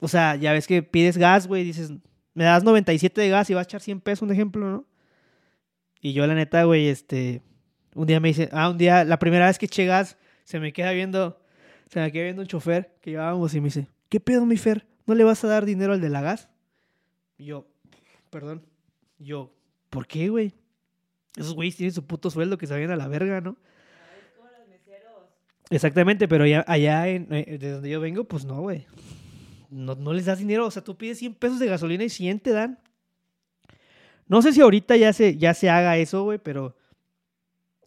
O 0.00 0.08
sea, 0.08 0.36
ya 0.36 0.52
ves 0.52 0.66
que 0.66 0.82
pides 0.82 1.18
gas, 1.18 1.46
güey, 1.46 1.64
dices, 1.64 1.92
me 2.34 2.44
das 2.44 2.64
97 2.64 3.20
de 3.20 3.28
gas 3.28 3.50
y 3.50 3.54
vas 3.54 3.66
a 3.66 3.68
echar 3.68 3.80
100 3.80 4.00
pesos, 4.00 4.22
un 4.22 4.32
ejemplo, 4.32 4.70
¿no? 4.70 4.86
Y 6.00 6.14
yo, 6.14 6.26
la 6.26 6.34
neta, 6.34 6.64
güey, 6.64 6.88
este, 6.88 7.42
un 7.94 8.06
día 8.06 8.20
me 8.20 8.28
dice, 8.28 8.48
ah, 8.52 8.70
un 8.70 8.78
día, 8.78 9.04
la 9.04 9.18
primera 9.18 9.46
vez 9.46 9.58
que 9.58 9.66
eché 9.66 9.84
gas, 9.84 10.16
se 10.44 10.58
me 10.58 10.72
queda 10.72 10.92
viendo, 10.92 11.38
se 11.90 12.00
me 12.00 12.12
queda 12.12 12.24
viendo 12.24 12.42
un 12.42 12.48
chofer 12.48 12.94
que 13.00 13.10
llevábamos 13.10 13.52
y 13.52 13.60
me 13.60 13.66
dice, 13.66 13.88
¿qué 14.08 14.20
pedo, 14.20 14.46
mi 14.46 14.56
Fer? 14.56 14.86
¿No 15.06 15.14
le 15.14 15.24
vas 15.24 15.42
a 15.42 15.48
dar 15.48 15.64
dinero 15.64 15.92
al 15.92 16.00
de 16.00 16.08
la 16.08 16.20
gas? 16.20 16.48
Y 17.36 17.46
yo, 17.46 17.66
perdón, 18.30 18.64
yo, 19.18 19.52
¿por 19.90 20.06
qué, 20.06 20.28
güey? 20.28 20.54
Esos 21.36 21.52
güeyes 21.54 21.76
tienen 21.76 21.92
su 21.92 22.06
puto 22.06 22.30
sueldo 22.30 22.58
que 22.58 22.68
se 22.68 22.74
vayan 22.74 22.92
a 22.92 22.96
la 22.96 23.08
verga, 23.08 23.40
¿no? 23.40 23.56
Es 24.20 24.36
como 24.36 24.48
los 24.56 24.68
meseros. 24.68 25.24
Exactamente, 25.68 26.28
pero 26.28 26.44
allá 26.44 27.08
eh, 27.08 27.58
de 27.58 27.70
donde 27.72 27.90
yo 27.90 28.00
vengo, 28.00 28.22
pues 28.22 28.44
no, 28.44 28.60
güey. 28.60 28.86
No, 29.68 29.96
no 29.96 30.12
les 30.12 30.26
das 30.26 30.38
dinero, 30.38 30.66
o 30.66 30.70
sea, 30.70 30.84
tú 30.84 30.96
pides 30.96 31.18
100 31.18 31.34
pesos 31.34 31.58
de 31.58 31.66
gasolina 31.66 32.04
y 32.04 32.08
100 32.08 32.38
te 32.38 32.50
dan. 32.50 32.78
No 34.28 34.42
sé 34.42 34.52
si 34.52 34.60
ahorita 34.60 34.96
ya 34.96 35.12
se, 35.12 35.36
ya 35.36 35.54
se 35.54 35.68
haga 35.70 35.96
eso, 35.96 36.22
güey, 36.22 36.38
pero 36.38 36.76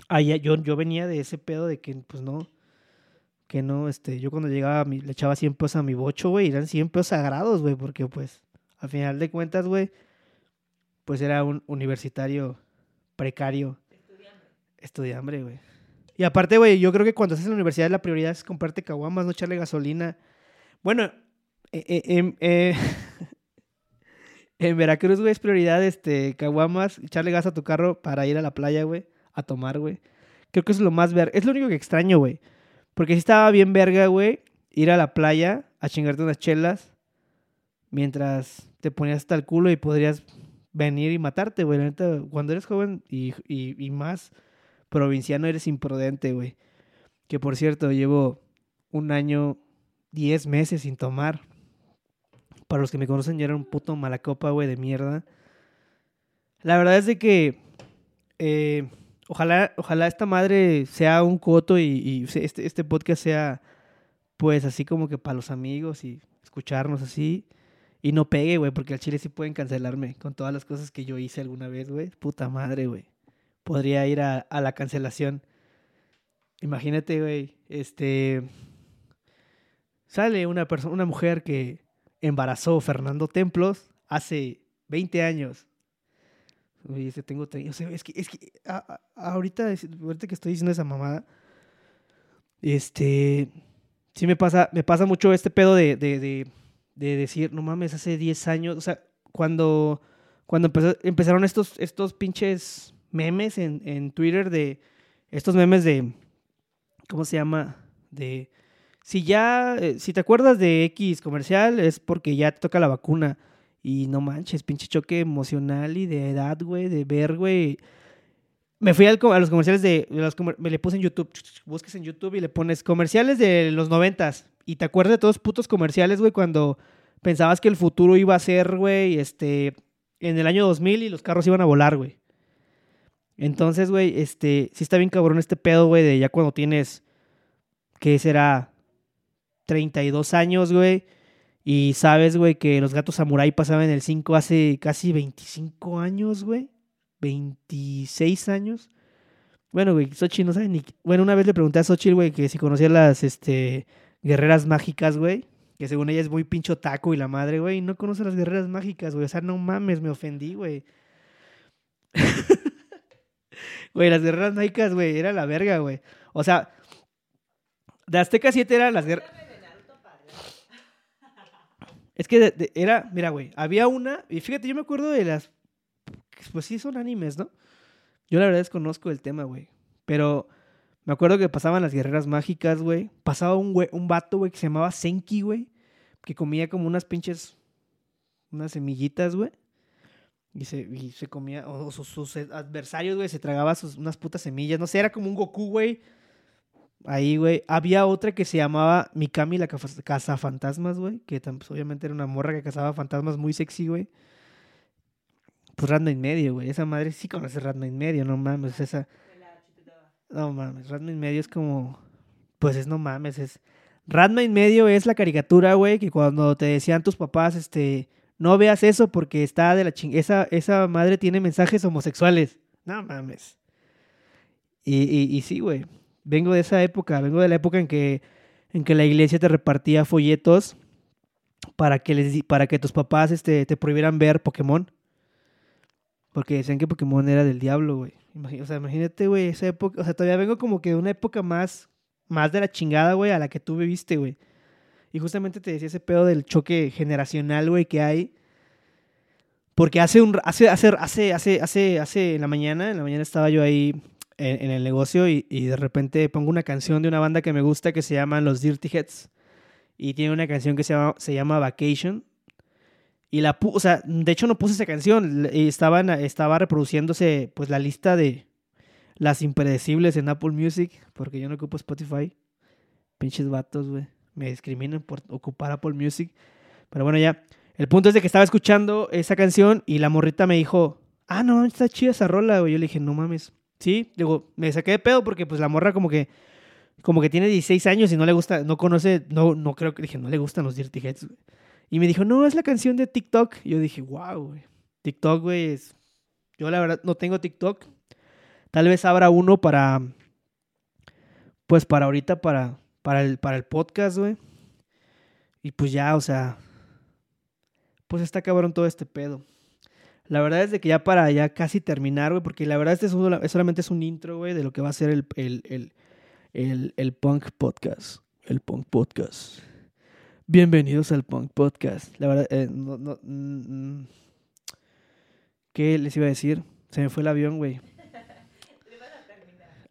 allá, 0.10 0.36
yo, 0.36 0.62
yo 0.62 0.76
venía 0.76 1.08
de 1.08 1.22
ese 1.22 1.38
pedo 1.38 1.68
de 1.68 1.80
que, 1.80 1.96
pues 1.96 2.22
no, 2.22 2.50
que 3.48 3.62
no, 3.62 3.88
este, 3.90 4.20
yo 4.20 4.32
cuando 4.32 4.50
llegaba 4.50 4.84
mi- 4.86 5.02
le 5.02 5.12
echaba 5.12 5.36
100 5.36 5.54
pesos 5.54 5.76
a 5.78 5.84
mi 5.84 5.94
bocho, 5.94 6.30
güey, 6.30 6.48
eran 6.50 6.68
100 6.68 6.90
pesos 6.90 7.08
sagrados, 7.08 7.62
güey, 7.62 7.76
porque 7.76 8.08
pues, 8.08 8.42
al 8.80 8.90
final 8.90 9.20
de 9.20 9.30
cuentas, 9.30 9.68
güey, 9.68 9.92
pues 11.06 11.22
era 11.22 11.44
un 11.44 11.64
universitario 11.68 12.58
precario, 13.16 13.78
estudiambre, 14.78 15.44
güey. 15.44 15.60
Y 16.16 16.24
aparte, 16.24 16.58
güey, 16.58 16.80
yo 16.80 16.92
creo 16.92 17.06
que 17.06 17.14
cuando 17.14 17.36
estás 17.36 17.46
en 17.46 17.52
la 17.52 17.56
universidad 17.56 17.90
la 17.90 18.02
prioridad 18.02 18.32
es 18.32 18.44
comprarte 18.44 18.84
caguamas, 18.84 19.26
no 19.26 19.32
echarle 19.32 19.56
gasolina. 19.58 20.18
Bueno, 20.82 21.06
eh, 21.72 21.84
eh, 21.88 22.02
em, 22.06 22.36
eh, 22.40 22.76
en 24.60 24.78
Veracruz, 24.78 25.20
güey, 25.20 25.32
es 25.32 25.40
prioridad, 25.40 25.84
este, 25.84 26.36
caguamas, 26.36 27.00
echarle 27.00 27.32
gas 27.32 27.46
a 27.46 27.54
tu 27.54 27.64
carro 27.64 28.02
para 28.02 28.26
ir 28.28 28.38
a 28.38 28.42
la 28.42 28.54
playa, 28.54 28.84
güey, 28.84 29.08
a 29.34 29.44
tomar, 29.44 29.80
güey. 29.80 30.00
Creo 30.52 30.64
que 30.64 30.72
es 30.72 30.80
lo 30.80 30.92
más 30.92 31.14
ver, 31.14 31.32
es 31.34 31.46
lo 31.46 31.52
único 31.52 31.68
que 31.68 31.76
extraño, 31.76 32.20
güey. 32.20 32.40
Porque 32.94 33.14
sí 33.14 33.20
estaba 33.20 33.50
bien 33.52 33.74
verga, 33.74 34.08
güey, 34.08 34.42
ir 34.72 34.92
a 34.92 34.98
la 34.98 35.14
playa 35.14 35.66
a 35.80 35.90
chingarte 35.90 36.24
unas 36.24 36.40
chelas 36.40 36.94
mientras 37.90 38.70
te 38.82 38.92
ponías 38.92 39.18
hasta 39.18 39.36
el 39.36 39.46
culo 39.46 39.70
y 39.72 39.76
podrías 39.76 40.24
venir 40.72 41.12
y 41.12 41.20
matarte, 41.20 41.64
güey. 41.64 41.80
Neta, 41.80 42.22
cuando 42.30 42.52
eres 42.52 42.66
joven 42.66 43.04
y, 43.08 43.34
y, 43.48 43.76
y 43.84 43.92
más 43.92 44.32
provinciano 44.90 45.48
eres 45.48 45.68
imprudente, 45.68 46.34
güey. 46.34 46.56
Que 47.28 47.40
por 47.40 47.56
cierto, 47.56 47.92
llevo 47.92 48.42
un 48.92 49.12
año, 49.12 49.58
diez 50.12 50.48
meses 50.48 50.82
sin 50.82 50.98
tomar. 50.98 51.42
Para 52.68 52.82
los 52.82 52.92
que 52.92 52.98
me 52.98 53.08
conocen, 53.08 53.38
yo 53.38 53.46
era 53.46 53.56
un 53.56 53.66
puto 53.66 53.96
malacopa, 53.96 54.50
güey, 54.52 54.68
de 54.68 54.78
mierda. 54.78 55.24
La 56.62 56.78
verdad 56.78 56.98
es 56.98 57.06
de 57.06 57.18
que 57.18 57.60
eh, 58.40 58.90
ojalá, 59.34 59.74
ojalá 59.78 60.06
esta 60.06 60.28
madre 60.28 60.86
sea 60.86 61.24
un 61.24 61.40
coto 61.40 61.80
y, 61.80 62.28
este, 62.36 62.68
este 62.68 62.84
podcast 62.84 63.24
sea, 63.24 63.62
pues, 64.38 64.64
así 64.64 64.86
como 64.86 65.10
que 65.10 65.18
para 65.18 65.34
los 65.34 65.50
amigos 65.50 66.04
y 66.04 66.22
escucharnos 66.44 67.02
así. 67.02 67.48
Y 68.04 68.12
no 68.12 68.30
pegue, 68.30 68.58
güey, 68.58 68.70
porque 68.70 68.94
al 68.94 69.00
chile 69.00 69.18
sí 69.18 69.30
pueden 69.30 69.56
cancelarme 69.56 70.14
con 70.16 70.36
todas 70.36 70.54
las 70.54 70.66
cosas 70.66 70.92
que 70.92 71.04
yo 71.06 71.18
hice 71.18 71.42
alguna 71.42 71.68
vez, 71.68 71.90
güey. 71.90 72.12
Puta 72.12 72.48
madre, 72.48 72.86
güey. 72.86 73.06
Podría 73.64 74.06
ir 74.06 74.22
a, 74.22 74.40
a 74.40 74.62
la 74.62 74.74
cancelación. 74.74 75.42
Imagínate, 76.62 77.20
güey, 77.20 77.56
este... 77.70 78.44
Sale 80.06 80.46
una 80.46 80.68
persona, 80.68 80.94
una 80.94 81.06
mujer 81.06 81.42
que 81.42 81.82
embarazó 82.22 82.80
Fernando 82.82 83.28
Templos 83.28 83.90
hace 84.08 84.62
20 84.90 85.24
años. 85.24 85.66
Oye, 86.90 87.08
ese 87.08 87.24
tengo... 87.24 87.48
tre- 87.50 87.70
O 87.70 87.74
sea, 87.74 87.90
es 87.90 88.04
que, 88.04 88.14
es 88.16 88.30
que 88.30 88.52
ahorita, 89.16 89.74
ahorita 90.02 90.28
que 90.28 90.34
estoy 90.36 90.52
diciendo 90.52 90.72
esa 90.72 90.84
mamada, 90.84 91.26
este... 92.62 93.50
Sí 94.16 94.28
me 94.28 94.36
pasa, 94.36 94.70
me 94.74 94.84
pasa 94.84 95.08
mucho 95.08 95.34
este 95.34 95.50
pedo 95.50 95.74
de, 95.74 95.96
de, 95.96 96.20
de, 96.20 96.48
de 96.94 97.18
decir, 97.18 97.52
no 97.52 97.64
mames, 97.64 97.96
hace 97.96 98.16
10 98.16 98.48
años, 98.48 98.78
o 98.78 98.82
sea, 98.82 99.02
cuando, 99.32 100.02
cuando 100.46 100.72
empezaron 101.02 101.44
estos, 101.44 101.74
estos 101.80 102.14
pinches 102.14 102.94
memes 103.10 103.58
en, 103.58 103.82
en 103.86 104.12
Twitter 104.12 104.52
de, 104.52 104.80
estos 105.32 105.56
memes 105.56 105.84
de, 105.84 106.14
¿cómo 107.10 107.26
se 107.26 107.38
llama? 107.38 107.76
De, 108.12 108.52
si 109.02 109.24
ya, 109.24 109.78
eh, 109.80 110.00
si 110.00 110.14
te 110.14 110.20
acuerdas 110.20 110.60
de 110.60 110.84
X 110.86 111.20
comercial 111.20 111.80
es 111.80 112.00
porque 112.00 112.36
ya 112.36 112.52
te 112.52 112.60
toca 112.60 112.80
la 112.80 112.88
vacuna. 112.88 113.40
Y 113.84 114.08
no 114.08 114.22
manches, 114.22 114.64
pinche 114.64 114.88
choque 114.88 115.20
emocional 115.20 115.98
y 115.98 116.06
de 116.06 116.30
edad, 116.30 116.58
güey, 116.64 116.88
de 116.88 117.04
ver, 117.04 117.36
güey. 117.36 117.78
Me 118.80 118.94
fui 118.94 119.06
al 119.06 119.20
a 119.22 119.40
los 119.40 119.50
comerciales 119.50 119.82
de, 119.82 120.08
los 120.10 120.36
me 120.58 120.70
le 120.70 120.80
puse 120.80 120.96
en 120.96 121.04
YouTube, 121.04 121.30
busques 121.66 121.94
en 121.96 122.04
YouTube 122.04 122.36
y 122.36 122.40
le 122.40 122.50
pones 122.50 122.82
comerciales 122.82 123.38
de 123.38 123.72
los 123.72 123.90
noventas. 123.90 124.50
Y 124.66 124.78
te 124.78 124.86
acuerdas 124.86 125.12
de 125.12 125.18
todos 125.18 125.38
putos 125.38 125.68
comerciales, 125.68 126.22
güey, 126.22 126.32
cuando 126.32 126.78
pensabas 127.22 127.60
que 127.60 127.68
el 127.68 127.76
futuro 127.76 128.16
iba 128.16 128.36
a 128.36 128.40
ser, 128.40 128.78
güey, 128.78 129.20
este, 129.20 129.76
en 130.20 130.38
el 130.38 130.48
año 130.48 130.66
2000 130.66 131.04
y 131.04 131.10
los 131.10 131.22
carros 131.22 131.46
iban 131.48 131.62
a 131.62 131.66
volar, 131.66 131.98
güey. 131.98 132.20
Entonces, 133.36 133.92
güey, 133.92 134.20
este, 134.22 134.72
sí 134.74 134.84
está 134.84 134.98
bien 134.98 135.10
cabrón 135.10 135.40
este 135.40 135.58
pedo, 135.58 135.88
güey, 135.88 136.04
de 136.04 136.20
ya 136.20 136.30
cuando 136.30 136.54
tienes, 136.54 137.04
¿qué 138.00 138.18
será? 138.18 138.72
32 139.66 140.34
años, 140.34 140.72
güey. 140.72 141.06
Y 141.64 141.94
sabes, 141.96 142.38
güey, 142.38 142.56
que 142.56 142.82
los 142.82 142.94
gatos 142.94 143.16
samurai 143.16 143.52
pasaban 143.54 143.86
en 143.86 143.92
el 143.92 144.02
5 144.02 144.36
hace 144.36 144.78
casi 144.82 145.14
25 145.14 146.00
años, 146.00 146.44
güey. 146.44 146.70
26 147.22 148.50
años. 148.50 148.90
Bueno, 149.72 149.94
güey, 149.94 150.12
Xochitl 150.12 150.46
no 150.46 150.54
sabe 150.54 150.68
ni... 150.70 150.84
Bueno, 151.04 151.24
una 151.24 151.36
vez 151.36 151.48
le 151.48 151.54
pregunté 151.54 151.80
a 151.80 151.84
Xochitl, 151.84 152.16
güey, 152.16 152.32
que 152.32 152.50
si 152.50 152.58
conocía 152.58 152.90
las, 152.90 153.24
este, 153.24 153.88
guerreras 154.22 154.66
mágicas, 154.66 155.18
güey. 155.18 155.46
Que 155.78 155.88
según 155.88 156.10
ella 156.10 156.22
es 156.22 156.30
muy 156.30 156.44
pincho 156.44 156.78
taco 156.78 157.14
y 157.14 157.18
la 157.18 157.28
madre, 157.28 157.60
güey. 157.60 157.82
No 157.82 157.96
conoce 157.96 158.24
las 158.24 158.36
guerreras 158.36 158.68
mágicas, 158.68 159.16
güey. 159.16 159.26
O 159.26 159.30
sea, 159.30 159.42
no 159.42 159.58
mames, 159.58 160.02
me 160.02 160.10
ofendí, 160.10 160.54
güey. 160.54 160.84
Güey, 163.94 164.10
las 164.10 164.22
guerreras 164.22 164.54
mágicas, 164.56 164.94
güey, 164.94 165.18
era 165.18 165.34
la 165.34 165.46
verga, 165.46 165.78
güey. 165.78 166.02
O 166.34 166.44
sea, 166.44 166.74
de 168.08 168.20
Azteca 168.20 168.52
7 168.52 168.76
eran 168.76 168.94
las 168.94 169.06
guerras... 169.06 169.30
Háblame 169.30 169.54
de 169.54 169.60
Naruto 169.62 170.02
para 170.02 170.16
hablar. 170.16 170.34
Es 172.16 172.28
que 172.28 172.72
era, 172.76 173.10
mira, 173.12 173.30
güey, 173.30 173.52
había 173.56 173.88
una, 173.88 174.24
y 174.30 174.40
fíjate, 174.40 174.68
yo 174.68 174.76
me 174.76 174.82
acuerdo 174.82 175.10
de 175.10 175.26
las, 175.26 175.50
pues 176.52 176.66
sí 176.66 176.78
son 176.78 176.98
animes, 176.98 177.38
¿no? 177.38 177.50
Yo 178.30 178.40
la 178.40 178.46
verdad 178.46 178.60
desconozco 178.60 179.10
el 179.10 179.22
tema, 179.22 179.44
güey, 179.44 179.70
pero 180.06 180.48
me 181.06 181.14
acuerdo 181.14 181.38
que 181.38 181.50
pasaban 181.50 181.82
las 181.82 181.94
guerreras 181.94 182.28
mágicas, 182.28 182.82
güey, 182.82 183.10
pasaba 183.24 183.56
un, 183.56 183.74
güey, 183.74 183.90
un 183.92 184.08
vato, 184.08 184.38
güey, 184.38 184.52
que 184.52 184.58
se 184.58 184.68
llamaba 184.68 184.92
Senki, 184.92 185.42
güey, 185.42 185.68
que 186.24 186.36
comía 186.36 186.70
como 186.70 186.86
unas 186.86 187.04
pinches, 187.04 187.58
unas 188.52 188.72
semillitas, 188.72 189.36
güey, 189.36 189.52
y 190.54 190.66
se, 190.66 190.82
y 190.82 191.12
se 191.12 191.26
comía, 191.26 191.68
o 191.68 191.92
sus, 191.92 192.08
sus 192.08 192.38
adversarios, 192.38 193.16
güey, 193.16 193.28
se 193.28 193.40
tragaba 193.40 193.74
sus, 193.74 193.98
unas 193.98 194.18
putas 194.18 194.44
semillas, 194.44 194.80
no 194.80 194.86
sé, 194.86 195.00
era 195.00 195.12
como 195.12 195.28
un 195.28 195.36
Goku, 195.36 195.70
güey, 195.70 196.02
Ahí, 197.06 197.38
güey. 197.38 197.64
Había 197.68 198.06
otra 198.06 198.34
que 198.34 198.46
se 198.46 198.58
llamaba 198.58 199.10
Mikami 199.14 199.58
la 199.58 199.68
cazafantasmas, 199.68 200.98
güey. 200.98 201.20
Que 201.26 201.40
pues, 201.40 201.70
obviamente 201.70 202.08
era 202.08 202.14
una 202.14 202.28
morra 202.28 202.54
que 202.54 202.64
cazaba 202.64 202.94
fantasmas 202.94 203.38
muy 203.38 203.54
sexy, 203.54 203.88
güey. 203.88 204.08
Pues 205.76 205.90
Ratma 205.90 206.12
en 206.12 206.22
medio, 206.22 206.54
güey. 206.54 206.70
Esa 206.70 206.86
madre 206.86 207.12
sí 207.12 207.28
conoce 207.28 207.60
Ratma 207.60 207.88
en 207.88 207.98
medio, 207.98 208.24
no 208.26 208.38
mames. 208.38 208.80
Esa. 208.80 209.08
No 210.30 210.54
mames. 210.54 210.90
Ratma 210.90 211.12
en 211.12 211.20
medio 211.20 211.40
es 211.40 211.48
como. 211.48 212.00
Pues 212.60 212.76
es 212.76 212.88
no 212.88 212.98
mames. 212.98 213.38
Es. 213.40 213.60
Ratma 214.08 214.44
en 214.44 214.54
medio 214.54 214.88
es 214.88 215.06
la 215.06 215.16
caricatura, 215.16 215.74
güey. 215.74 216.00
Que 216.00 216.12
cuando 216.12 216.56
te 216.56 216.66
decían 216.66 217.04
tus 217.04 217.16
papás, 217.16 217.56
este. 217.56 218.10
No 218.38 218.58
veas 218.58 218.84
eso 218.84 219.10
porque 219.10 219.44
está 219.44 219.76
de 219.76 219.84
la 219.84 219.94
ching. 219.94 220.16
Esa, 220.16 220.48
esa 220.52 220.88
madre 220.88 221.18
tiene 221.18 221.40
mensajes 221.40 221.84
homosexuales. 221.86 222.58
No 222.86 223.04
mames. 223.04 223.58
Y, 224.84 225.04
y, 225.04 225.38
y 225.38 225.42
sí, 225.42 225.60
güey. 225.60 225.86
Vengo 226.24 226.54
de 226.54 226.62
esa 226.62 226.82
época, 226.84 227.20
vengo 227.22 227.42
de 227.42 227.48
la 227.50 227.56
época 227.56 227.80
en 227.80 227.88
que, 227.88 228.22
en 228.72 228.84
que 228.84 228.96
la 228.96 229.06
iglesia 229.06 229.40
te 229.40 229.48
repartía 229.48 230.06
folletos 230.06 230.78
para 231.76 232.00
que, 232.00 232.16
les, 232.16 232.44
para 232.44 232.68
que 232.68 232.80
tus 232.80 232.92
papás 232.92 233.32
este, 233.32 233.66
te 233.66 233.78
prohibieran 233.78 234.20
ver 234.20 234.42
Pokémon. 234.42 234.90
Porque 236.32 236.56
decían 236.56 236.78
que 236.78 236.88
Pokémon 236.88 237.28
era 237.30 237.44
del 237.44 237.60
diablo, 237.60 237.98
güey. 237.98 238.14
O 238.62 238.66
sea, 238.66 238.78
imagínate, 238.78 239.28
güey, 239.28 239.50
esa 239.50 239.68
época. 239.68 240.02
O 240.02 240.04
sea, 240.04 240.14
todavía 240.14 240.38
vengo 240.38 240.58
como 240.58 240.82
que 240.82 240.90
de 240.90 240.96
una 240.96 241.12
época 241.12 241.44
más, 241.44 241.90
más 242.28 242.52
de 242.52 242.62
la 242.62 242.72
chingada, 242.72 243.14
güey, 243.14 243.32
a 243.32 243.40
la 243.40 243.48
que 243.48 243.60
tú 243.60 243.78
viviste, 243.78 244.18
güey. 244.18 244.38
Y 245.12 245.20
justamente 245.20 245.60
te 245.62 245.72
decía 245.72 245.88
ese 245.88 246.00
pedo 246.00 246.26
del 246.26 246.44
choque 246.44 246.92
generacional, 246.92 247.70
güey, 247.70 247.86
que 247.86 248.02
hay. 248.02 248.34
Porque 249.76 250.00
hace 250.00 250.22
un 250.22 250.40
hace 250.44 250.70
hace 250.70 250.90
hace 250.98 251.32
hace 251.34 252.00
hace 252.00 252.38
la 252.40 252.48
mañana, 252.48 252.92
en 252.92 252.98
la 252.98 253.04
mañana 253.04 253.22
estaba 253.22 253.50
yo 253.50 253.62
ahí 253.62 254.02
en, 254.38 254.72
el 254.72 254.84
negocio 254.84 255.28
y, 255.28 255.46
y 255.50 255.66
de 255.66 255.76
repente 255.76 256.28
pongo 256.30 256.50
una 256.50 256.64
canción 256.64 257.02
de 257.02 257.08
una 257.08 257.20
banda 257.20 257.42
que 257.42 257.54
me 257.54 257.62
gusta 257.62 257.92
que 257.94 258.02
se 258.02 258.16
llaman 258.16 258.46
Los 258.46 258.62
Dirty 258.62 258.90
Heads 258.92 259.30
y 259.98 260.14
tiene 260.16 260.34
una 260.34 260.48
canción 260.48 260.76
que 260.76 260.84
se 260.84 260.94
llama 260.94 261.16
se 261.18 261.34
llama 261.34 261.60
Vacation 261.60 262.24
y 263.32 263.42
la 263.42 263.60
pu- 263.60 263.72
o 263.74 263.80
sea, 263.80 264.02
de 264.06 264.32
hecho 264.32 264.48
no 264.48 264.58
puse 264.58 264.74
esa 264.74 264.86
canción, 264.86 265.44
le- 265.44 265.58
y 265.58 265.68
estaba 265.68 266.00
en 266.00 266.08
la- 266.08 266.20
estaba 266.22 266.60
reproduciéndose 266.60 267.52
pues 267.54 267.70
la 267.70 267.80
lista 267.80 268.16
de 268.16 268.46
las 269.16 269.42
impredecibles 269.42 270.18
en 270.18 270.30
Apple 270.30 270.52
Music 270.52 270.92
porque 271.14 271.40
yo 271.40 271.48
no 271.50 271.56
ocupo 271.56 271.78
Spotify. 271.78 272.36
Pinches 273.20 273.48
vatos, 273.48 273.88
güey. 273.90 274.08
Me 274.36 274.50
discriminan 274.50 275.02
por 275.02 275.22
ocupar 275.30 275.72
Apple 275.72 275.94
Music. 275.94 276.32
Pero 276.90 277.06
bueno, 277.06 277.18
ya. 277.20 277.44
El 277.78 277.88
punto 277.88 278.10
es 278.10 278.16
de 278.16 278.22
que 278.22 278.28
estaba 278.28 278.44
escuchando 278.44 279.08
esa 279.12 279.36
canción 279.36 279.84
y 279.86 280.00
la 280.00 280.10
morrita 280.10 280.46
me 280.46 280.56
dijo, 280.56 281.00
ah, 281.28 281.42
no, 281.44 281.64
está 281.64 281.88
chida 281.88 282.12
esa 282.12 282.28
rola, 282.28 282.60
güey. 282.60 282.74
Yo 282.74 282.80
le 282.80 282.84
dije, 282.88 283.00
no 283.00 283.14
mames. 283.14 283.54
Sí, 283.84 284.14
digo, 284.16 284.50
me 284.56 284.72
saqué 284.72 284.92
de 284.92 285.00
pedo 285.00 285.26
porque 285.26 285.46
pues 285.46 285.60
la 285.60 285.68
morra 285.68 285.92
como 285.92 286.08
que, 286.08 286.30
como 287.02 287.20
que 287.20 287.30
tiene 287.30 287.48
16 287.48 287.86
años 287.88 288.14
y 288.14 288.16
no 288.16 288.26
le 288.26 288.32
gusta, 288.32 288.64
no 288.64 288.78
conoce, 288.78 289.26
no, 289.28 289.56
no 289.56 289.76
creo 289.76 289.94
que, 289.94 290.04
dije, 290.04 290.18
no 290.18 290.30
le 290.30 290.38
gustan 290.38 290.64
los 290.64 290.78
Dirty 290.78 291.02
Heads. 291.06 291.28
Y 291.90 292.00
me 292.00 292.08
dijo, 292.08 292.24
no, 292.24 292.46
es 292.46 292.56
la 292.56 292.64
canción 292.64 292.96
de 292.96 293.08
TikTok. 293.08 293.58
Y 293.66 293.72
yo 293.72 293.80
dije, 293.80 294.00
wow, 294.00 294.42
güey. 294.42 294.64
TikTok, 295.02 295.42
güey, 295.42 295.66
es... 295.72 295.98
Yo 296.58 296.72
la 296.72 296.80
verdad 296.80 297.02
no 297.04 297.16
tengo 297.16 297.42
TikTok. 297.42 297.84
Tal 298.72 298.88
vez 298.88 299.04
abra 299.04 299.30
uno 299.30 299.60
para, 299.60 300.02
pues 301.68 301.86
para 301.86 302.06
ahorita, 302.06 302.40
para, 302.40 302.80
para 303.02 303.22
el, 303.22 303.38
para 303.38 303.58
el 303.58 303.66
podcast, 303.66 304.18
güey. 304.18 304.38
Y 305.62 305.72
pues 305.72 305.92
ya, 305.92 306.16
o 306.16 306.22
sea, 306.22 306.58
pues 308.08 308.24
está 308.24 308.42
cabrón 308.42 308.74
todo 308.74 308.86
este 308.86 309.06
pedo. 309.06 309.42
La 310.28 310.42
verdad 310.42 310.64
es 310.64 310.72
de 310.72 310.80
que 310.80 310.90
ya 310.90 311.04
para 311.04 311.30
ya 311.32 311.50
casi 311.50 311.82
terminar, 311.82 312.32
güey, 312.32 312.42
porque 312.42 312.66
la 312.66 312.78
verdad 312.78 312.94
este 312.94 313.08
es, 313.08 313.12
solamente 313.52 313.82
es 313.82 313.92
un 313.92 314.04
intro, 314.04 314.38
güey, 314.38 314.54
de 314.54 314.64
lo 314.64 314.72
que 314.72 314.82
va 314.82 314.90
a 314.90 314.94
ser 314.94 315.10
el, 315.10 315.26
el, 315.36 315.94
el, 316.54 316.94
el, 316.96 317.14
Punk 317.14 317.52
Podcast. 317.58 318.24
El 318.44 318.62
Punk 318.62 318.88
Podcast. 318.90 319.60
Bienvenidos 320.48 321.12
al 321.12 321.24
Punk 321.24 321.52
Podcast. 321.54 322.18
La 322.20 322.28
verdad, 322.28 322.48
eh, 322.52 322.70
no, 322.72 322.98
no, 322.98 323.20
mm. 323.22 324.06
¿qué 325.74 325.98
les 325.98 326.16
iba 326.16 326.26
a 326.26 326.30
decir? 326.30 326.64
Se 326.90 327.02
me 327.02 327.10
fue 327.10 327.22
el 327.22 327.28
avión, 327.28 327.58
güey. 327.58 327.82